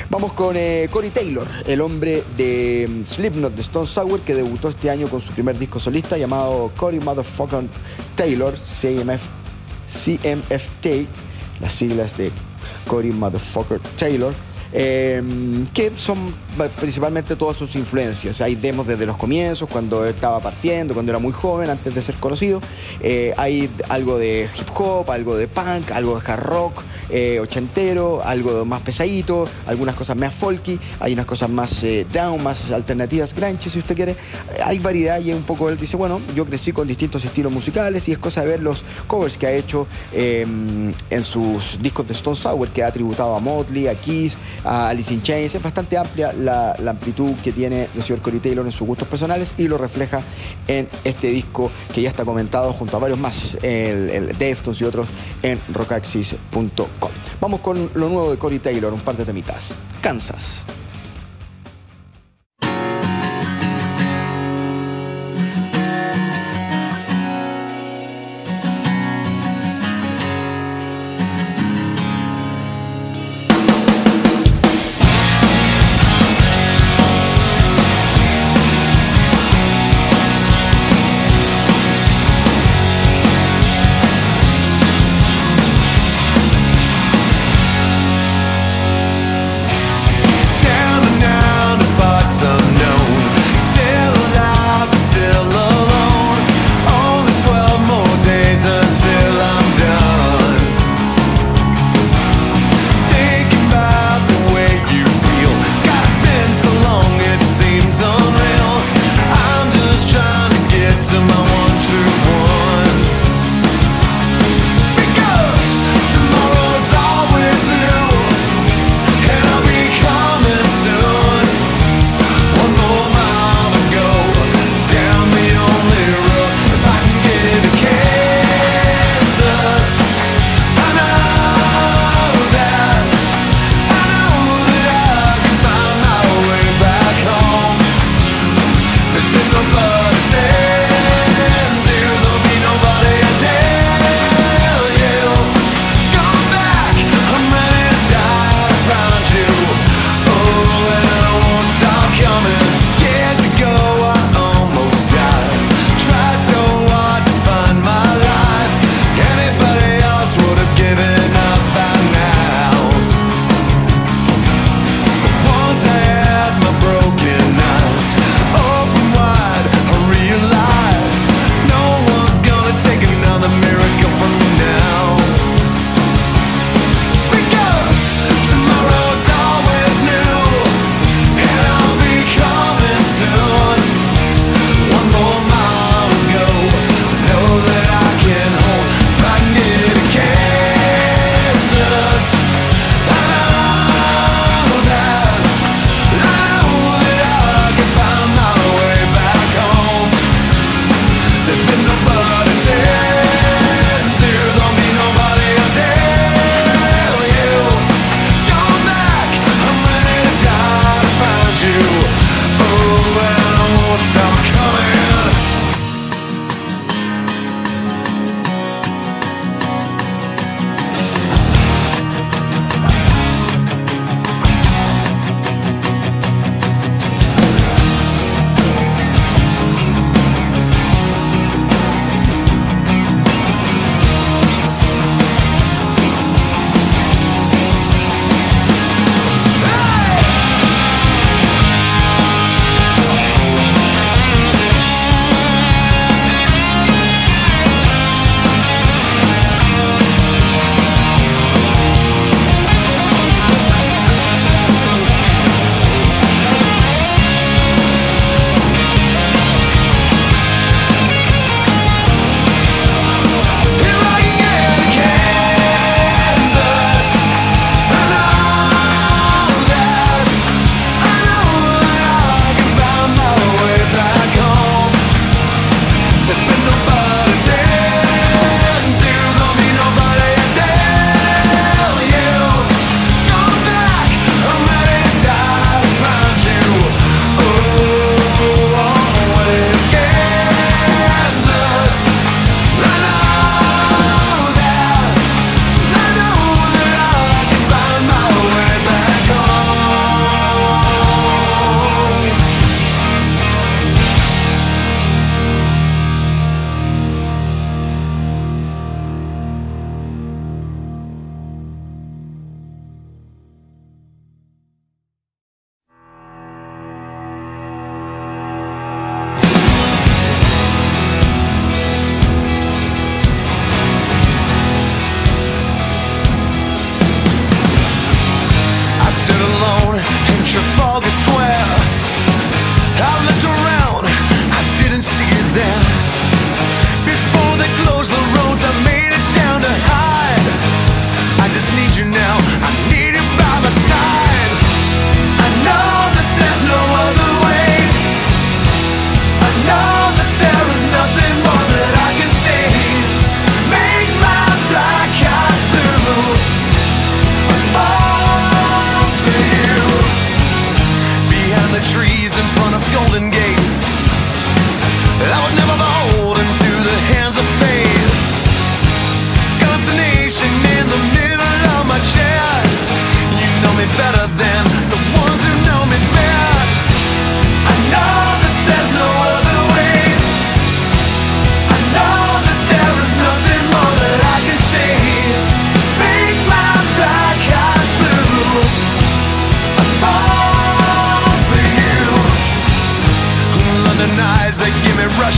Vamos 0.09 0.33
con 0.33 0.55
eh, 0.55 0.87
Corey 0.91 1.09
Taylor, 1.09 1.47
el 1.65 1.81
hombre 1.81 2.23
de 2.37 2.87
mm, 2.87 3.03
Slipknot 3.03 3.55
de 3.55 3.61
Stone 3.61 3.87
Sour 3.87 4.21
que 4.21 4.35
debutó 4.35 4.69
este 4.69 4.89
año 4.89 5.07
con 5.07 5.19
su 5.19 5.33
primer 5.33 5.57
disco 5.57 5.79
solista 5.79 6.17
llamado 6.17 6.71
Corey 6.77 6.99
Motherfucking 6.99 7.69
Taylor, 8.15 8.53
CMF, 8.53 9.23
CMFT, 9.87 11.07
las 11.59 11.73
siglas 11.73 12.15
de 12.17 12.31
Corey 12.87 13.11
Motherfucker 13.11 13.79
Taylor. 13.97 14.33
Eh, 14.77 15.23
que 15.73 15.91
son 15.95 16.27
eh, 16.27 16.69
principalmente 16.77 17.35
todas 17.37 17.55
sus 17.55 17.75
influencias. 17.75 18.41
Hay 18.41 18.55
demos 18.55 18.85
desde 18.85 19.05
los 19.05 19.15
comienzos, 19.15 19.69
cuando 19.69 20.05
estaba 20.05 20.41
partiendo, 20.41 20.93
cuando 20.93 21.13
era 21.13 21.19
muy 21.19 21.31
joven, 21.31 21.69
antes 21.69 21.95
de 21.95 22.01
ser 22.01 22.15
conocido. 22.15 22.59
Eh, 22.99 23.33
hay 23.37 23.69
algo 23.87 24.17
de 24.17 24.49
hip 24.53 24.69
hop, 24.75 25.09
algo 25.11 25.37
de 25.37 25.47
punk, 25.47 25.91
algo 25.91 26.19
de 26.19 26.31
hard 26.31 26.43
rock 26.43 26.83
eh, 27.09 27.39
ochentero, 27.39 28.21
algo 28.23 28.65
más 28.65 28.81
pesadito, 28.81 29.47
algunas 29.65 29.95
cosas 29.95 30.17
más 30.17 30.33
folky, 30.33 30.77
hay 30.99 31.13
unas 31.13 31.25
cosas 31.25 31.49
más 31.49 31.85
down, 32.11 32.43
más 32.43 32.69
alternativas, 32.71 33.33
grunge, 33.33 33.69
si 33.69 33.79
usted 33.79 33.95
quiere. 33.95 34.17
Hay 34.63 34.79
variedad 34.79 35.19
y 35.21 35.31
un 35.31 35.43
poco 35.43 35.69
él 35.69 35.77
dice, 35.77 35.95
bueno, 35.95 36.19
yo 36.35 36.45
crecí 36.45 36.73
con 36.73 36.87
distintos 36.87 37.23
estilos 37.23 37.51
musicales 37.51 38.07
y 38.09 38.11
es 38.11 38.17
cosa 38.17 38.41
de 38.41 38.47
ver 38.47 38.61
los 38.61 38.83
covers 39.07 39.37
que 39.37 39.47
ha 39.47 39.51
hecho 39.51 39.87
eh, 40.11 40.45
en 41.09 41.23
sus 41.23 41.81
discos 41.81 42.07
de 42.07 42.13
Stone 42.13 42.35
Sour, 42.35 42.69
que 42.69 42.83
ha 42.83 42.91
tributado 42.91 43.35
a 43.35 43.39
Motley, 43.39 43.87
a 43.87 43.95
Kiss, 43.95 44.37
a 44.65 44.89
Alice 44.89 45.13
in 45.13 45.21
Chains. 45.21 45.55
Es 45.55 45.63
bastante 45.63 45.97
amplia 45.97 46.33
la, 46.33 46.75
amplitud 46.89 47.33
que 47.43 47.51
tiene 47.51 47.87
el 47.95 48.03
señor 48.03 48.21
Corey 48.21 48.39
Taylor 48.39 48.65
en 48.65 48.71
sus 48.71 48.87
gustos 48.87 49.07
personales 49.07 49.53
y 49.57 49.67
lo 49.67 49.77
refleja 49.77 50.23
en 50.67 50.89
este 51.03 51.27
disco 51.27 51.71
que 51.93 52.01
ya 52.01 52.09
está 52.09 52.25
comentado 52.25 52.73
junto 52.73 52.97
a 52.97 52.99
varios 52.99 53.19
más, 53.19 53.55
el, 53.61 54.09
el 54.09 54.37
Deftones 54.37 54.81
y 54.81 54.83
otros 54.83 55.07
en 55.43 55.61
rockaxis.com. 55.71 57.11
Vamos 57.39 57.59
con 57.61 57.91
lo 57.93 58.09
nuevo 58.09 58.31
de 58.31 58.37
Corey 58.37 58.59
Taylor, 58.59 58.91
un 58.91 59.01
par 59.01 59.15
de 59.15 59.25
temitas. 59.25 59.73
Kansas. 60.01 60.65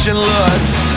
And 0.10 0.18
looks. 0.18 0.97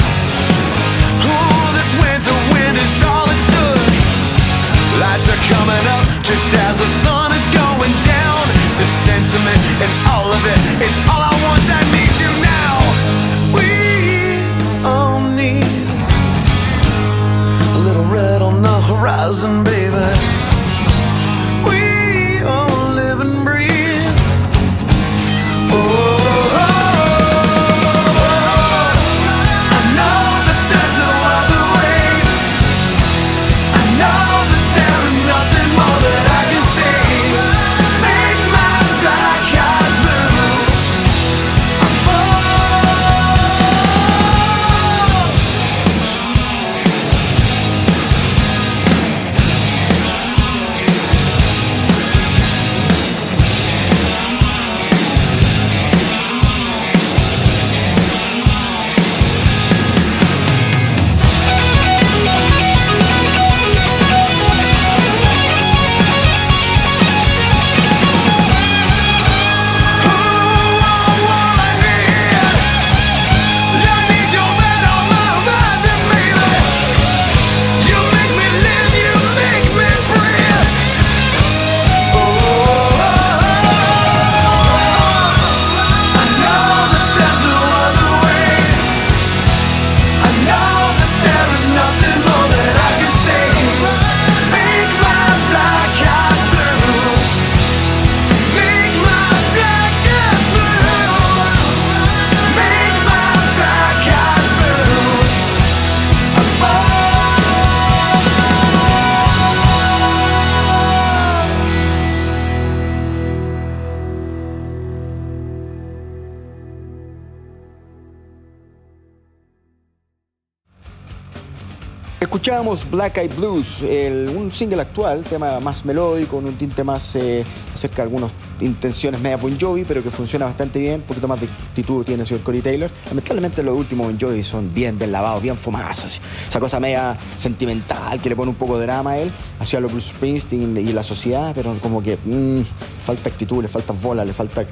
Escuchábamos 122.61 122.91
Black 122.91 123.17
Eyed 123.17 123.35
Blues, 123.37 123.81
un 123.81 124.53
single 124.53 124.83
actual, 124.83 125.25
tema 125.25 125.61
más 125.61 125.83
melódico, 125.83 126.37
con 126.37 126.45
un 126.45 126.59
tinte 126.59 126.85
más 126.85 127.17
eh, 127.17 127.43
acerca 127.73 127.97
de 127.97 128.03
algunas 128.03 128.33
intenciones 128.61 129.19
media 129.19 129.39
Bon 129.39 129.59
Jovi, 129.59 129.87
pero 129.87 130.03
que 130.03 130.11
funciona 130.11 130.45
bastante 130.45 130.79
bien, 130.79 130.97
un 130.97 131.07
poquito 131.07 131.27
más 131.27 131.41
de 131.41 131.47
actitud 131.47 132.05
tiene 132.05 132.21
el 132.21 132.29
señor 132.29 132.43
Corey 132.43 132.61
Taylor. 132.61 132.91
Lamentablemente 133.07 133.63
los 133.63 133.75
últimos 133.75 134.09
Bon 134.09 134.21
Jovi 134.21 134.43
son 134.43 134.75
bien 134.75 134.99
deslavados, 134.99 135.43
bien 135.43 135.57
fumados, 135.57 136.21
esa 136.51 136.61
cosa 136.61 136.79
media 136.79 137.17
sentimental 137.39 138.21
que 138.21 138.29
le 138.29 138.37
pone 138.37 138.51
un 138.51 138.57
poco 138.57 138.79
de 138.79 138.85
drama 138.85 139.13
a 139.13 139.19
él, 139.21 139.33
hacia 139.59 139.81
los 139.81 139.91
Bruce 139.91 140.11
Springsteen 140.11 140.77
y 140.77 140.93
la 140.93 141.03
sociedad, 141.03 141.53
pero 141.55 141.75
como 141.81 142.03
que 142.03 142.19
mm, 142.23 142.61
falta 143.03 143.31
actitud, 143.31 143.63
le 143.63 143.69
falta 143.69 143.95
bola, 143.95 144.23
le 144.23 144.35
falta... 144.35 144.67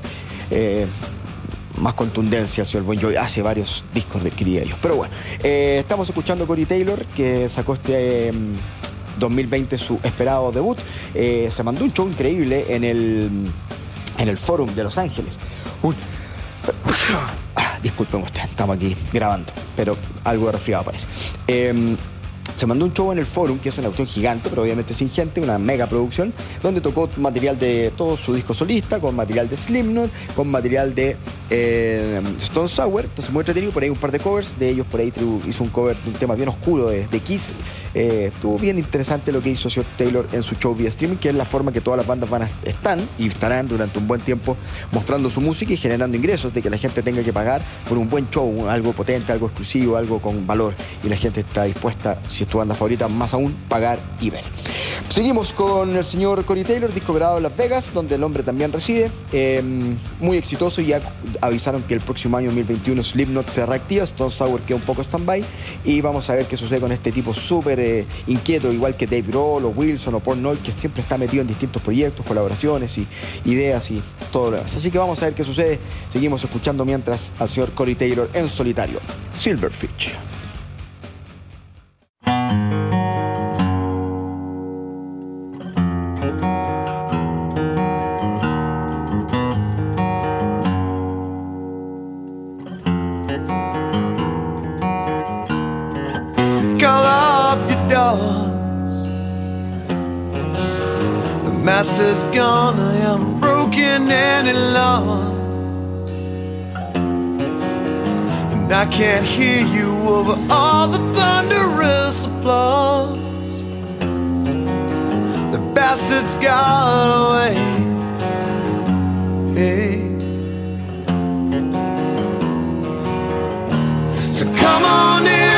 eh, 0.51 0.87
más 1.79 1.95
contundencia 1.95 2.63
hacia 2.65 2.79
el 2.79 2.85
Bon 2.85 3.01
Jovi. 3.01 3.17
Hace 3.17 3.43
varios 3.43 3.85
discos 3.95 4.23
de 4.25 4.31
criollos. 4.31 4.79
Pero 4.83 4.97
bueno, 4.97 5.15
eh, 5.43 5.77
estamos 5.81 6.09
escuchando 6.09 6.45
a 6.45 6.47
Corey 6.47 6.67
Taylor, 6.67 7.05
que 7.07 7.49
sacó 7.49 7.75
este 7.75 8.29
eh, 8.29 8.33
2020 9.19 9.79
su 9.79 9.99
esperado 10.03 10.53
debut. 10.53 10.79
Eh, 11.15 11.51
se 11.55 11.63
mandó 11.63 11.85
un 11.85 11.93
show 11.93 12.09
increíble 12.09 12.67
en 12.69 12.85
el, 12.85 13.51
en 14.19 14.29
el 14.29 14.39
Forum 14.39 14.75
de 14.75 14.85
Los 14.85 14.99
Ángeles. 14.99 15.39
Un- 15.83 15.97
Ah, 17.57 17.79
disculpen 17.83 18.23
usted, 18.23 18.43
estamos 18.45 18.77
aquí 18.77 18.95
grabando, 19.13 19.53
pero 19.75 19.97
algo 20.25 20.47
de 20.47 20.53
resfriado 20.53 20.85
parece. 20.85 21.07
Eh, 21.47 21.97
se 22.59 22.67
mandó 22.67 22.85
un 22.85 22.93
show 22.93 23.13
en 23.13 23.19
el 23.19 23.27
Forum, 23.27 23.61
que 23.61 23.69
es 23.69 23.79
una 23.79 23.87
cuestión 23.87 24.09
gigante, 24.09 24.51
pero 24.51 24.63
obviamente 24.63 24.93
sin 24.93 25.09
gente, 25.09 25.41
una 25.41 25.61
mega 25.61 25.87
producción, 25.87 26.35
donde 26.61 26.81
tocó 26.81 27.09
material 27.17 27.57
de 27.57 27.93
todo 27.97 28.17
su 28.17 28.35
disco 28.35 28.53
solista, 28.53 28.99
con 28.99 29.15
material 29.15 29.49
de 29.49 29.57
Slipknot, 29.57 30.11
con 30.35 30.51
material 30.51 30.93
de 30.93 31.17
eh, 31.51 32.21
Stone 32.39 32.69
Sour, 32.69 33.05
entonces 33.05 33.33
muy 33.33 33.43
entretenido, 33.43 33.73
por 33.73 33.85
ahí 33.85 33.91
un 33.91 33.97
par 33.97 34.11
de 34.11 34.19
covers, 34.19 34.59
de 34.59 34.71
ellos 34.71 34.87
por 34.91 34.99
ahí 34.99 35.13
hizo 35.47 35.63
un 35.63 35.71
cover 35.71 35.97
de 36.03 36.11
un 36.11 36.17
tema 36.17 36.35
bien 36.35 36.49
oscuro 36.49 36.89
de, 36.89 37.07
de 37.07 37.21
Kiss, 37.21 37.53
Eh, 37.95 38.31
estuvo 38.35 38.59
bien 38.59 38.79
interesante 38.79 39.33
lo 39.33 39.41
que 39.41 39.49
hizo 39.49 39.71
Sr. 39.71 39.87
Taylor 39.97 40.29
en 40.33 40.43
su 40.43 40.55
show 40.57 40.75
vía 40.75 40.91
streaming, 40.91 41.17
que 41.17 41.31
es 41.31 41.35
la 41.35 41.47
forma 41.47 41.73
que 41.73 41.81
todas 41.81 41.97
las 41.97 42.07
bandas 42.07 42.29
van 42.29 42.43
a, 42.43 42.51
están 42.65 43.09
y 43.19 43.29
estarán 43.29 43.67
durante 43.67 43.99
un 43.99 44.07
buen 44.07 44.21
tiempo 44.21 44.57
mostrando 44.93 45.31
su 45.31 45.41
música 45.41 45.73
y 45.73 45.77
generando 45.77 46.17
ingresos, 46.17 46.53
de 46.53 46.61
que 46.61 46.69
la 46.69 46.77
gente 46.77 47.03
tenga 47.03 47.23
que 47.23 47.33
pagar 47.33 47.63
por 47.89 47.97
un 47.97 48.09
buen 48.09 48.29
show, 48.31 48.69
algo 48.69 48.93
potente, 48.93 49.33
algo 49.33 49.47
exclusivo, 49.47 49.97
algo 49.97 50.21
con 50.21 50.47
valor, 50.47 50.75
y 51.03 51.09
la 51.09 51.17
gente 51.17 51.41
está 51.41 51.65
dispuesta, 51.65 52.21
si 52.27 52.45
es 52.49 52.51
tu 52.51 52.59
banda 52.59 52.75
favorita, 52.75 53.09
más 53.09 53.35
aún, 53.35 53.55
pagar 53.69 54.01
y 54.21 54.31
ver. 54.31 54.45
Seguimos 55.09 55.53
con 55.53 55.97
el 55.97 56.05
señor 56.05 56.45
Corey 56.45 56.65
Taylor, 56.65 56.93
disco 56.93 57.13
grabado 57.13 57.37
en 57.37 57.43
Las 57.43 57.57
Vegas, 57.57 57.93
donde 57.93 58.15
el 58.15 58.23
hombre 58.23 58.43
también 58.43 58.73
reside, 58.73 59.11
eh, 59.33 59.63
muy 60.21 60.37
exitoso, 60.37 60.81
ya 60.81 61.01
avisaron 61.41 61.83
que 61.83 61.95
el 61.95 62.01
próximo 62.01 62.37
año 62.37 62.47
2021 62.47 63.03
Slipknot 63.03 63.49
se 63.49 63.67
reactiva, 63.67 64.05
Stone 64.05 64.31
Sour 64.31 64.61
queda 64.63 64.77
un 64.77 64.83
poco 64.83 65.03
stand-by, 65.03 65.45
y 65.85 66.01
vamos 66.01 66.29
a 66.31 66.35
ver 66.35 66.47
qué 66.47 66.57
sucede 66.57 66.81
con 66.81 66.93
este 66.93 67.13
tipo 67.13 67.35
súper 67.35 67.81
eh, 67.81 68.07
inquieto, 68.27 68.73
igual 68.73 68.97
que 68.97 69.07
Dave 69.07 69.25
Grohl 69.29 69.65
o 69.65 69.69
Wilson 69.69 70.15
o 70.15 70.21
Paul 70.21 70.41
Noy, 70.41 70.57
que 70.59 70.73
siempre 70.73 71.03
está 71.03 71.19
metido 71.19 71.43
en 71.43 71.49
distintos 71.49 71.83
proyectos, 71.83 72.25
colaboraciones 72.27 72.97
y 72.97 73.07
ideas 73.45 73.91
y 73.91 74.03
todo 74.33 74.51
lo 74.51 74.57
demás. 74.57 74.75
Así 74.75 74.91
que 74.91 74.99
vamos 74.99 75.21
a 75.23 75.27
ver 75.27 75.35
qué 75.35 75.45
sucede. 75.45 75.79
Seguimos 76.13 76.43
escuchando 76.43 76.85
mientras 76.85 77.33
al 77.39 77.49
señor 77.49 77.73
Corey 77.73 77.95
Taylor 77.95 78.29
en 78.33 78.49
solitario. 78.49 79.01
Silverfish. 79.35 80.38
past 101.79 102.01
is 102.01 102.25
gone. 102.37 102.77
I 102.81 102.97
am 103.13 103.39
broken 103.39 104.11
and 104.11 104.49
in 104.49 104.57
love. 104.75 105.39
And 108.53 108.73
I 108.73 108.85
can't 108.87 109.25
hear 109.25 109.65
you 109.65 109.91
over 110.17 110.37
all 110.51 110.89
the 110.89 110.99
thunderous 111.15 112.27
applause. 112.27 113.63
The 115.53 115.61
bastard's 115.73 116.35
gone 116.47 117.11
away. 117.23 117.55
Hey. 119.55 119.99
So 124.33 124.45
come 124.57 124.85
on 124.85 125.27
in. 125.29 125.58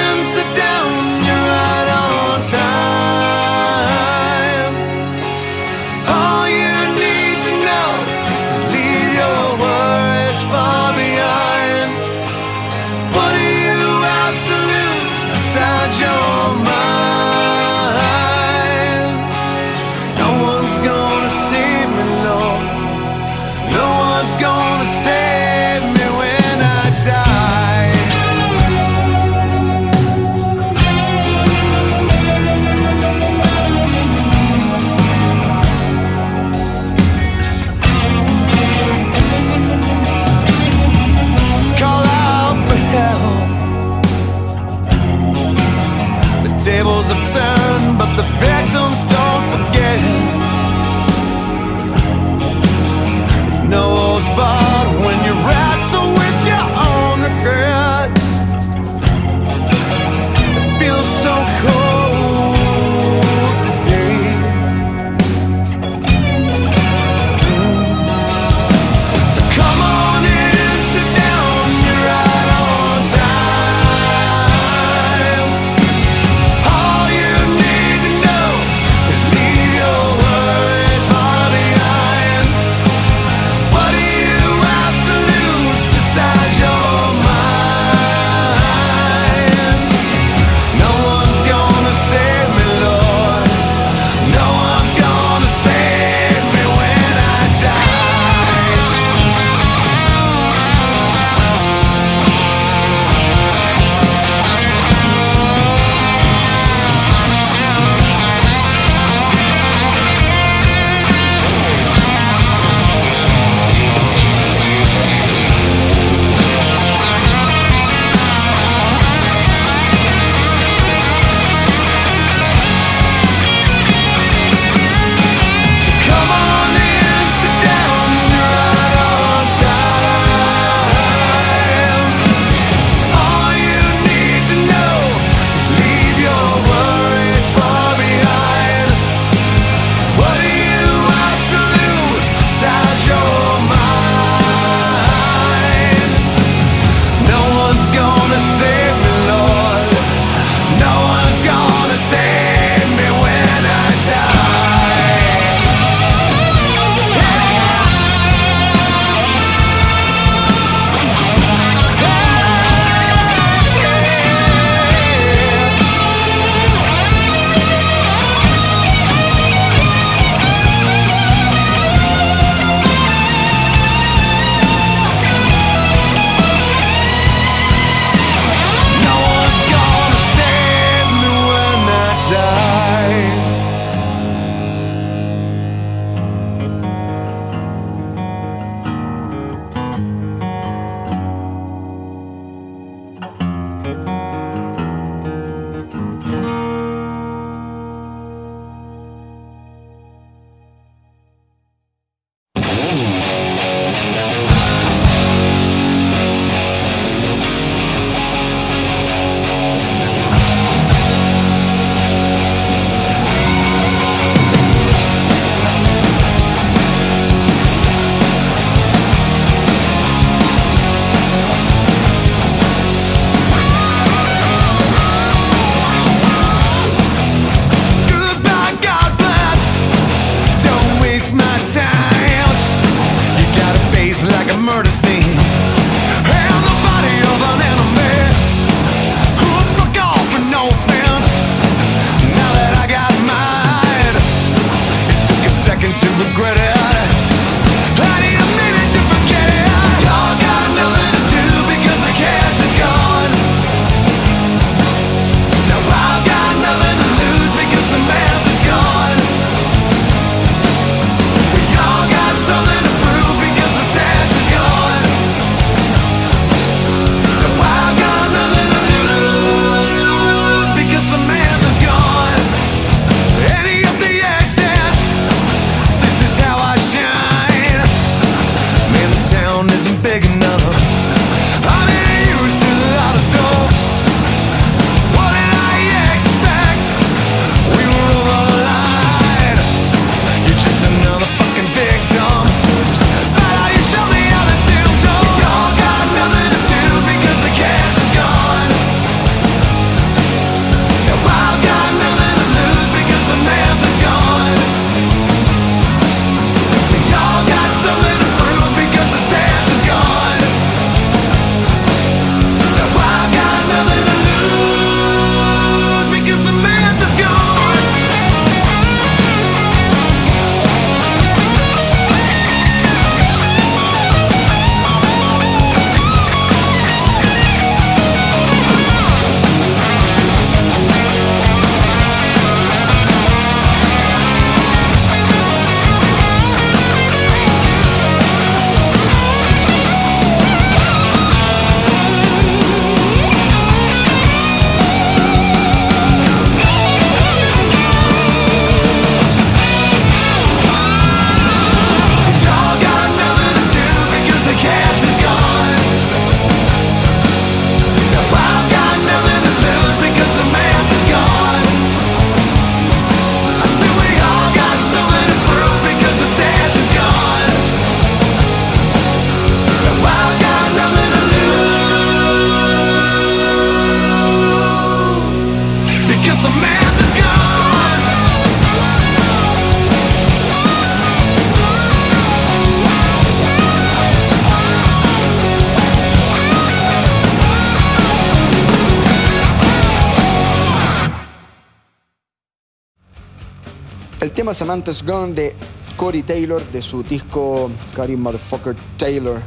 Tema 394.51 394.55
Samantha's 394.55 395.05
Gone 395.05 395.35
de 395.35 395.55
Corey 395.97 396.23
Taylor 396.23 396.63
de 396.73 396.83
su 396.83 397.03
disco 397.03 397.71
Cory 397.95 398.17
Motherfucker 398.17 398.75
Taylor 398.97 399.41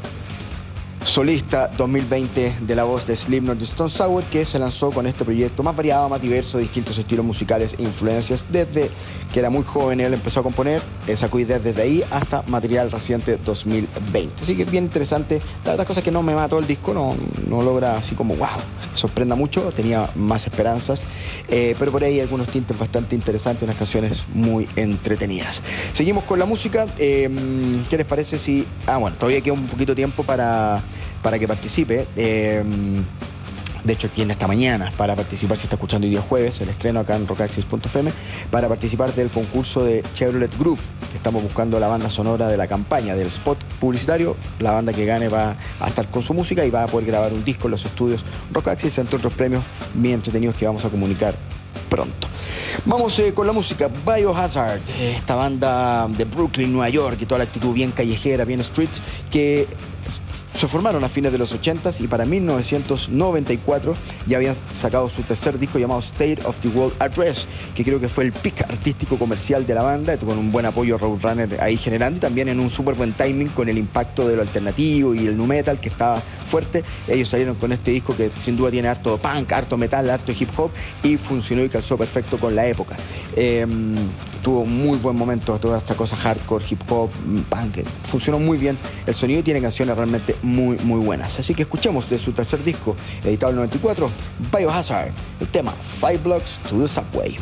solista 1.04 1.68
2020 1.68 2.58
de 2.62 2.76
la 2.76 2.86
voz 2.86 3.06
de 3.06 3.16
Slipknot 3.16 3.58
de 3.58 3.66
Stone 3.66 3.90
Sour 3.90 4.24
que 4.26 4.46
se 4.46 4.60
lanzó 4.60 4.92
con 4.92 5.06
este 5.06 5.26
proyecto 5.26 5.62
más 5.62 5.76
variado, 5.76 6.08
más 6.08 6.22
diverso, 6.22 6.58
distintos 6.58 6.98
estilos 6.98 7.26
musicales 7.26 7.76
e 7.78 7.84
influencias 7.84 8.46
desde 8.50 8.90
que 9.34 9.40
era 9.40 9.50
muy 9.50 9.64
joven 9.64 10.00
él 10.00 10.14
empezó 10.14 10.40
a 10.40 10.44
componer, 10.44 10.82
sacó 11.16 11.40
ideas 11.40 11.64
desde 11.64 11.82
ahí 11.82 12.04
hasta 12.12 12.44
material 12.44 12.92
reciente 12.92 13.38
2020. 13.44 14.44
Así 14.44 14.56
que 14.56 14.64
es 14.64 14.72
bien 14.72 14.86
interesante, 14.86 15.42
la 15.66 15.72
verdad 15.72 15.88
cosa 15.88 16.02
que 16.02 16.12
no 16.12 16.22
me 16.22 16.36
mató 16.36 16.60
el 16.60 16.68
disco, 16.68 16.94
no, 16.94 17.16
no 17.48 17.62
logra 17.62 17.98
así 17.98 18.16
como 18.16 18.36
wow, 18.36 18.48
sorprenda 18.94 19.36
mucho, 19.36 19.72
tenía 19.76 20.10
más 20.16 20.46
esperanzas, 20.46 21.04
eh, 21.50 21.76
pero 21.78 21.92
por 21.92 22.04
ahí 22.04 22.20
algunos 22.20 22.48
tintes 22.48 22.78
bastante 22.78 23.16
interesantes, 23.16 23.64
unas 23.64 23.76
canciones 23.76 24.26
muy 24.34 24.70
entretenidas. 24.76 25.64
Seguimos 25.92 26.24
con 26.26 26.40
la 26.40 26.46
música, 26.46 26.86
eh, 26.98 27.30
¿qué 27.90 27.98
les 27.98 28.06
parece 28.06 28.38
si... 28.38 28.66
Ah, 28.86 28.98
bueno, 28.98 29.18
todavía 29.18 29.42
queda 29.42 29.54
un 29.54 29.68
poquito 29.68 29.92
de 29.92 29.96
tiempo 29.96 30.24
para 30.24 30.84
para 31.24 31.40
que 31.40 31.48
participe. 31.48 32.06
Eh, 32.16 32.64
de 33.84 33.94
hecho, 33.94 34.08
aquí 34.08 34.22
en 34.22 34.32
esta 34.32 34.48
mañana, 34.48 34.92
para 34.96 35.16
participar, 35.16 35.58
si 35.58 35.64
está 35.64 35.76
escuchando 35.76 36.06
hoy 36.06 36.12
día 36.12 36.22
jueves, 36.22 36.62
el 36.62 36.70
estreno 36.70 37.02
acá 37.02 37.16
en 37.16 37.28
rockaxis.fm, 37.28 38.12
para 38.50 38.70
participar 38.70 39.14
del 39.14 39.30
concurso 39.30 39.84
de 39.84 40.04
Chevrolet 40.14 40.58
Groove, 40.58 40.82
estamos 41.14 41.44
buscando 41.44 41.80
la 41.80 41.88
banda 41.88 42.10
sonora 42.10 42.48
de 42.48 42.56
la 42.56 42.68
campaña, 42.68 43.16
del 43.16 43.28
spot 43.28 43.62
publicitario. 43.80 44.38
La 44.60 44.72
banda 44.72 44.94
que 44.94 45.06
gane 45.06 45.28
va 45.28 45.58
a 45.80 45.88
estar 45.88 46.08
con 46.10 46.24
su 46.24 46.34
música 46.34 46.66
y 46.66 46.70
va 46.70 46.84
a 46.84 46.88
poder 46.88 47.08
grabar 47.08 47.34
un 47.34 47.44
disco 47.44 47.68
en 47.68 47.72
los 47.72 47.86
estudios 47.86 48.24
Rockaxis, 48.52 48.98
entre 49.00 49.18
otros 49.18 49.34
premios 49.34 49.64
bien 49.94 50.16
entretenidos 50.16 50.56
que 50.56 50.66
vamos 50.66 50.86
a 50.86 50.90
comunicar 50.90 51.36
pronto. 51.90 52.28
Vamos 52.86 53.18
eh, 53.20 53.34
con 53.34 53.46
la 53.46 53.54
música 53.54 53.88
Biohazard, 53.88 54.82
esta 55.00 55.36
banda 55.36 56.08
de 56.08 56.26
Brooklyn, 56.26 56.72
Nueva 56.72 56.90
York, 56.90 57.18
y 57.22 57.26
toda 57.26 57.40
la 57.40 57.44
actitud 57.44 57.74
bien 57.74 57.92
callejera, 57.92 58.46
bien 58.46 58.62
street, 58.62 58.90
que 59.30 59.68
se 60.64 60.70
formaron 60.70 61.04
a 61.04 61.10
fines 61.10 61.34
de 61.34 61.38
los 61.38 61.54
80s 61.54 62.00
y 62.00 62.08
para 62.08 62.24
1994 62.24 63.96
ya 64.28 64.38
habían 64.38 64.56
sacado 64.72 65.10
su 65.10 65.22
tercer 65.24 65.60
disco 65.60 65.78
llamado 65.78 66.00
State 66.00 66.40
of 66.46 66.58
the 66.62 66.70
World 66.70 66.96
Address, 67.00 67.46
que 67.76 67.84
creo 67.84 68.00
que 68.00 68.08
fue 68.08 68.24
el 68.24 68.32
pick 68.32 68.62
artístico 68.62 69.20
comercial 69.20 69.66
de 69.68 69.74
la 69.74 69.82
banda, 69.82 70.18
con 70.18 70.38
un 70.38 70.54
buen 70.54 70.66
apoyo 70.66 70.98
Roadrunner 70.98 71.62
ahí 71.62 71.76
generando 71.76 72.16
y 72.16 72.20
también 72.22 72.48
en 72.48 72.62
un 72.62 72.70
súper 72.70 72.96
buen 72.96 73.12
timing 73.12 73.50
con 73.50 73.68
el 73.68 73.78
impacto 73.78 74.26
de 74.26 74.38
lo 74.38 74.42
alternativo 74.42 75.14
y 75.14 75.28
el 75.28 75.36
nu 75.36 75.46
metal 75.46 75.82
que 75.82 75.90
estaba 75.90 76.22
fuerte. 76.46 76.82
Ellos 77.10 77.28
salieron 77.28 77.56
con 77.56 77.74
este 77.74 77.92
disco 77.92 78.16
que 78.16 78.32
sin 78.40 78.56
duda 78.56 78.72
tiene 78.72 78.88
harto 78.88 79.18
punk, 79.18 79.52
harto 79.52 79.76
metal, 79.76 80.10
harto 80.10 80.32
hip 80.32 80.50
hop 80.56 80.72
y 81.04 81.18
funcionó 81.18 81.62
y 81.66 81.68
calzó 81.68 81.98
perfecto 81.98 82.40
con 82.40 82.56
la 82.56 82.66
época. 82.68 82.96
Em, 83.36 83.96
tuvo 84.42 84.66
muy 84.66 84.98
buen 84.98 85.16
momento 85.16 85.58
toda 85.60 85.78
esta 85.78 85.96
cosa 85.96 86.16
hardcore, 86.16 86.64
hip 86.70 86.90
hop, 86.90 87.10
punk, 87.50 87.80
funcionó 88.04 88.40
muy 88.40 88.58
bien 88.58 88.78
el 89.06 89.16
sonido 89.16 89.44
tiene 89.44 89.62
canciones 89.62 89.96
realmente 89.96 90.36
muy, 90.42 90.53
muy 90.54 91.06
buenas. 91.06 91.40
Así 91.40 91.54
que 91.54 91.64
escuchemos 91.64 92.10
de 92.10 92.18
su 92.18 92.32
tercer 92.32 92.64
disco, 92.64 92.96
editado 93.24 93.52
en 93.52 93.60
el 93.60 93.66
94, 93.66 94.10
Biohazard, 94.56 95.12
el 95.40 95.48
tema 95.48 95.74
Five 96.00 96.20
Blocks 96.20 96.60
to 96.70 96.80
the 96.80 96.88
Subway. 96.88 97.38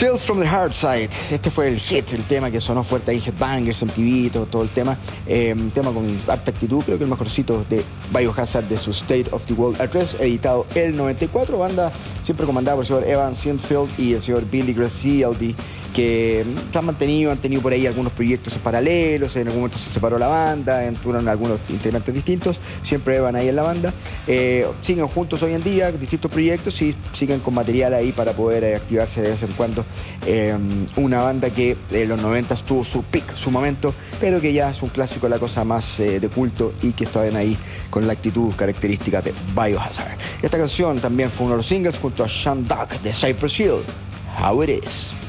Tales 0.00 0.24
from 0.24 0.40
the 0.40 0.46
Hard 0.46 0.72
Side. 0.72 1.10
Este 1.30 1.50
fue 1.50 1.68
el 1.68 1.78
hit, 1.78 2.10
el 2.14 2.24
tema 2.24 2.50
que 2.50 2.58
sonó 2.58 2.82
fuerte 2.82 3.10
ahí, 3.10 3.22
Headbangers, 3.22 3.82
MTV, 3.82 4.32
todo, 4.32 4.46
todo 4.46 4.62
el 4.62 4.70
tema. 4.70 4.96
Eh, 5.26 5.52
un 5.52 5.70
tema 5.70 5.92
con 5.92 6.18
harta 6.26 6.50
actitud, 6.50 6.82
creo 6.82 6.96
que 6.96 7.04
el 7.04 7.10
mejorcito 7.10 7.66
de 7.68 7.84
Biohazard 8.10 8.64
de 8.64 8.78
su 8.78 8.92
State 8.92 9.26
of 9.30 9.44
the 9.44 9.52
World 9.52 9.78
Address, 9.78 10.16
editado 10.18 10.64
el 10.74 10.96
94. 10.96 11.58
Banda 11.58 11.92
siempre 12.22 12.46
comandada 12.46 12.76
por 12.76 12.84
el 12.84 12.88
señor 12.88 13.06
Evan 13.06 13.34
Sinfield 13.34 13.90
y 13.98 14.14
el 14.14 14.22
señor 14.22 14.46
Billy 14.50 14.72
Gracialdi 14.72 15.54
que 15.92 16.44
han 16.74 16.84
mantenido, 16.84 17.30
han 17.30 17.38
tenido 17.38 17.62
por 17.62 17.72
ahí 17.72 17.86
algunos 17.86 18.12
proyectos 18.12 18.54
paralelos, 18.54 19.36
en 19.36 19.46
algún 19.48 19.62
momento 19.62 19.78
se 19.78 19.90
separó 19.90 20.18
la 20.18 20.28
banda, 20.28 20.84
entraron 20.84 21.28
algunos 21.28 21.58
integrantes 21.68 22.14
distintos, 22.14 22.58
siempre 22.82 23.20
van 23.20 23.36
ahí 23.36 23.48
en 23.48 23.56
la 23.56 23.62
banda, 23.62 23.92
eh, 24.26 24.66
siguen 24.82 25.06
juntos 25.08 25.42
hoy 25.42 25.54
en 25.54 25.62
día, 25.62 25.90
distintos 25.92 26.30
proyectos 26.30 26.80
y 26.82 26.94
siguen 27.12 27.40
con 27.40 27.54
material 27.54 27.94
ahí 27.94 28.12
para 28.12 28.32
poder 28.32 28.64
eh, 28.64 28.76
activarse 28.76 29.22
de 29.22 29.30
vez 29.30 29.42
en 29.42 29.52
cuando. 29.52 29.84
Eh, 30.26 30.56
una 30.96 31.22
banda 31.22 31.50
que 31.50 31.76
en 31.90 32.08
los 32.08 32.20
90 32.20 32.54
tuvo 32.56 32.84
su 32.84 33.02
pick, 33.02 33.34
su 33.34 33.50
momento, 33.50 33.94
pero 34.20 34.40
que 34.40 34.52
ya 34.52 34.70
es 34.70 34.82
un 34.82 34.90
clásico, 34.90 35.28
la 35.28 35.38
cosa 35.38 35.64
más 35.64 35.98
de 35.98 36.28
culto 36.28 36.72
y 36.82 36.92
que 36.92 37.04
estaban 37.04 37.36
ahí 37.36 37.56
con 37.90 38.06
la 38.06 38.12
actitud 38.12 38.54
característica 38.54 39.20
de 39.22 39.34
Biohazard. 39.54 40.18
Esta 40.42 40.58
canción 40.58 41.00
también 41.00 41.30
fue 41.30 41.46
uno 41.46 41.54
de 41.54 41.58
los 41.58 41.66
singles 41.66 41.98
junto 41.98 42.24
a 42.24 42.28
Sean 42.28 42.66
Duck 42.66 42.90
de 43.02 43.12
Cypress 43.12 43.60
Hill. 43.60 43.82
How 44.38 44.62
it 44.62 44.70
is. 44.70 45.19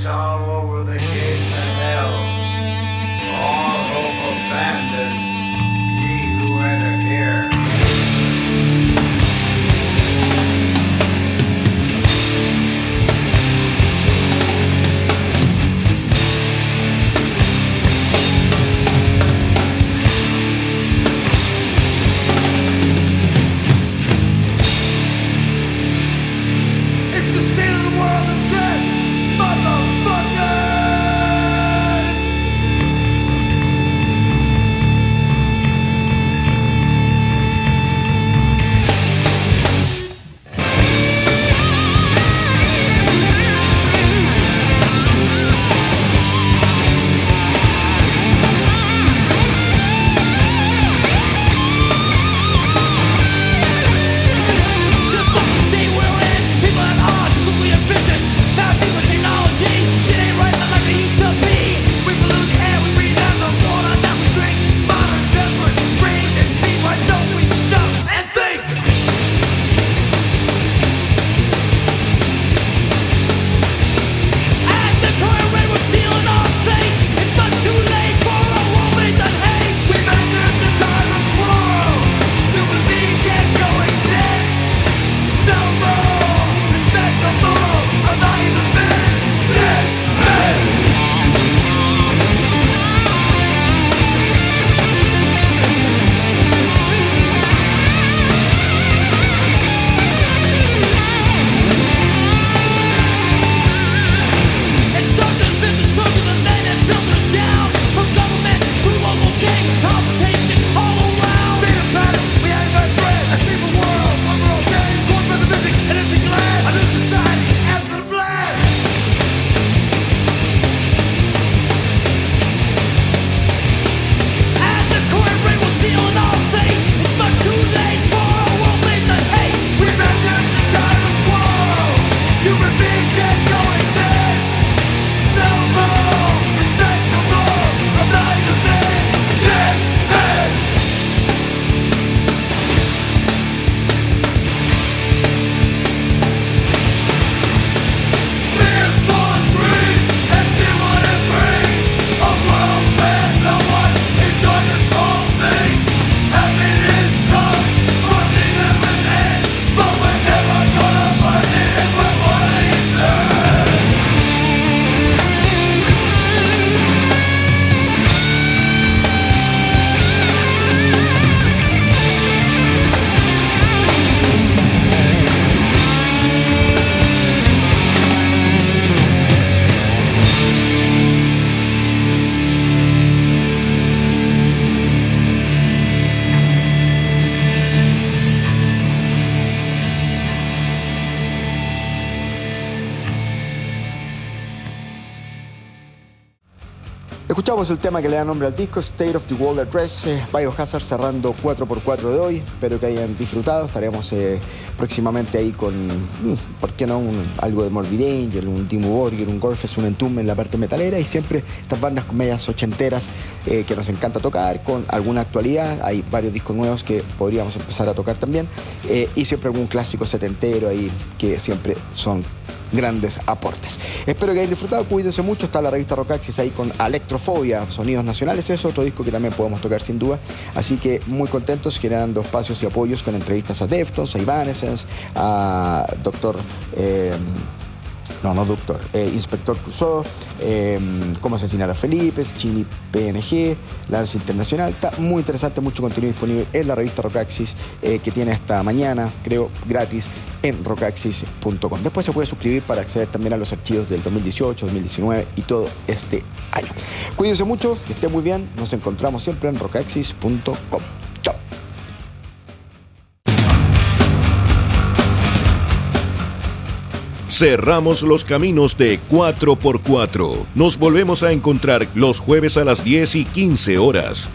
So. 0.00 0.31
Escuchamos 197.62 197.78
el 197.78 197.90
tema 197.90 198.02
que 198.02 198.08
le 198.08 198.16
da 198.16 198.24
nombre 198.24 198.48
al 198.48 198.56
disco, 198.56 198.80
State 198.80 199.16
of 199.16 199.24
the 199.28 199.34
World 199.34 199.60
Address, 199.60 200.08
eh, 200.08 200.20
Biohazard 200.36 200.82
cerrando 200.82 201.32
4x4 201.40 202.10
de 202.12 202.18
hoy. 202.18 202.36
Espero 202.38 202.80
que 202.80 202.86
hayan 202.86 203.16
disfrutado. 203.16 203.66
Estaremos 203.66 204.12
eh, 204.12 204.40
próximamente 204.76 205.38
ahí 205.38 205.52
con, 205.52 205.86
mm, 205.86 206.36
¿por 206.60 206.72
qué 206.72 206.86
no? 206.88 206.98
Un- 206.98 207.22
algo 207.38 207.62
de 207.62 207.70
Morbid 207.70 208.00
Angel, 208.24 208.48
un 208.48 208.66
Timo 208.66 208.88
Borgir, 208.88 209.28
un 209.28 209.38
Gorfes, 209.38 209.76
un 209.78 209.84
Entomb 209.84 210.18
en 210.18 210.26
la 210.26 210.34
parte 210.34 210.58
metalera 210.58 210.98
y 210.98 211.04
siempre 211.04 211.44
estas 211.60 211.80
bandas 211.80 212.04
con 212.04 212.16
medias 212.16 212.48
ochenteras 212.48 213.04
eh, 213.46 213.62
que 213.64 213.76
nos 213.76 213.88
encanta 213.88 214.18
tocar, 214.18 214.64
con 214.64 214.84
alguna 214.88 215.20
actualidad. 215.20 215.82
Hay 215.84 216.02
varios 216.10 216.32
discos 216.32 216.56
nuevos 216.56 216.82
que 216.82 217.04
podríamos 217.16 217.54
empezar 217.54 217.88
a 217.88 217.94
tocar 217.94 218.16
también 218.16 218.48
eh, 218.88 219.08
y 219.14 219.24
siempre 219.24 219.50
algún 219.50 219.68
clásico 219.68 220.04
setentero 220.04 220.68
ahí 220.68 220.90
que 221.16 221.38
siempre 221.38 221.76
son 221.92 222.24
grandes 222.72 223.20
aportes. 223.26 223.78
Espero 224.06 224.32
que 224.32 224.40
hayan 224.40 224.50
disfrutado, 224.50 224.84
cuídense 224.84 225.22
mucho, 225.22 225.46
está 225.46 225.60
la 225.60 225.70
revista 225.70 225.94
Rockaxis 225.94 226.38
ahí 226.38 226.50
con 226.50 226.72
Electrofobia, 226.78 227.66
Sonidos 227.66 228.04
Nacionales, 228.04 228.48
es 228.50 228.64
otro 228.64 228.82
disco 228.82 229.04
que 229.04 229.10
también 229.10 229.34
podemos 229.34 229.60
tocar 229.60 229.80
sin 229.80 229.98
duda, 229.98 230.18
así 230.54 230.76
que 230.76 231.00
muy 231.06 231.28
contentos 231.28 231.78
generando 231.78 232.20
espacios 232.20 232.62
y 232.62 232.66
apoyos 232.66 233.02
con 233.02 233.14
entrevistas 233.14 233.62
a 233.62 233.66
Deftones, 233.66 234.14
a 234.14 234.18
Evanescence, 234.18 234.86
a 235.14 235.86
Doctor... 236.02 236.36
eh, 236.76 237.12
no, 238.22 238.34
no 238.34 238.44
doctor. 238.44 238.80
Eh, 238.92 239.10
Inspector 239.12 239.56
Crusoe, 239.58 240.04
eh, 240.40 240.78
Cómo 241.20 241.36
asesinar 241.36 241.70
a 241.70 241.74
Felipe, 241.74 242.24
Chini 242.36 242.64
PNG, 242.90 243.56
Lance 243.88 244.16
Internacional. 244.16 244.72
Está 244.72 244.92
muy 244.98 245.20
interesante, 245.20 245.60
mucho 245.60 245.82
contenido 245.82 246.12
disponible 246.12 246.46
en 246.52 246.68
la 246.68 246.74
revista 246.74 247.02
Rockaxis, 247.02 247.54
eh, 247.80 247.98
que 247.98 248.10
tiene 248.10 248.32
hasta 248.32 248.62
mañana, 248.62 249.12
creo, 249.22 249.50
gratis 249.66 250.06
en 250.42 250.64
rockaxis.com. 250.64 251.82
Después 251.82 252.06
se 252.06 252.12
puede 252.12 252.26
suscribir 252.26 252.62
para 252.62 252.82
acceder 252.82 253.08
también 253.08 253.32
a 253.34 253.36
los 253.36 253.52
archivos 253.52 253.88
del 253.88 254.02
2018, 254.02 254.66
2019 254.66 255.26
y 255.36 255.42
todo 255.42 255.68
este 255.86 256.24
año. 256.52 256.68
Cuídense 257.16 257.44
mucho, 257.44 257.78
que 257.86 257.92
estén 257.92 258.12
muy 258.12 258.22
bien. 258.22 258.50
Nos 258.56 258.72
encontramos 258.72 259.22
siempre 259.22 259.48
en 259.48 259.58
rockaxis.com. 259.58 260.82
Chao. 261.22 261.34
Cerramos 267.32 268.02
los 268.02 268.26
caminos 268.26 268.76
de 268.76 269.00
4x4. 269.08 270.44
Nos 270.54 270.76
volvemos 270.76 271.22
a 271.22 271.32
encontrar 271.32 271.88
los 271.94 272.20
jueves 272.20 272.58
a 272.58 272.64
las 272.64 272.84
10 272.84 273.14
y 273.14 273.24
15 273.24 273.78
horas. 273.78 274.28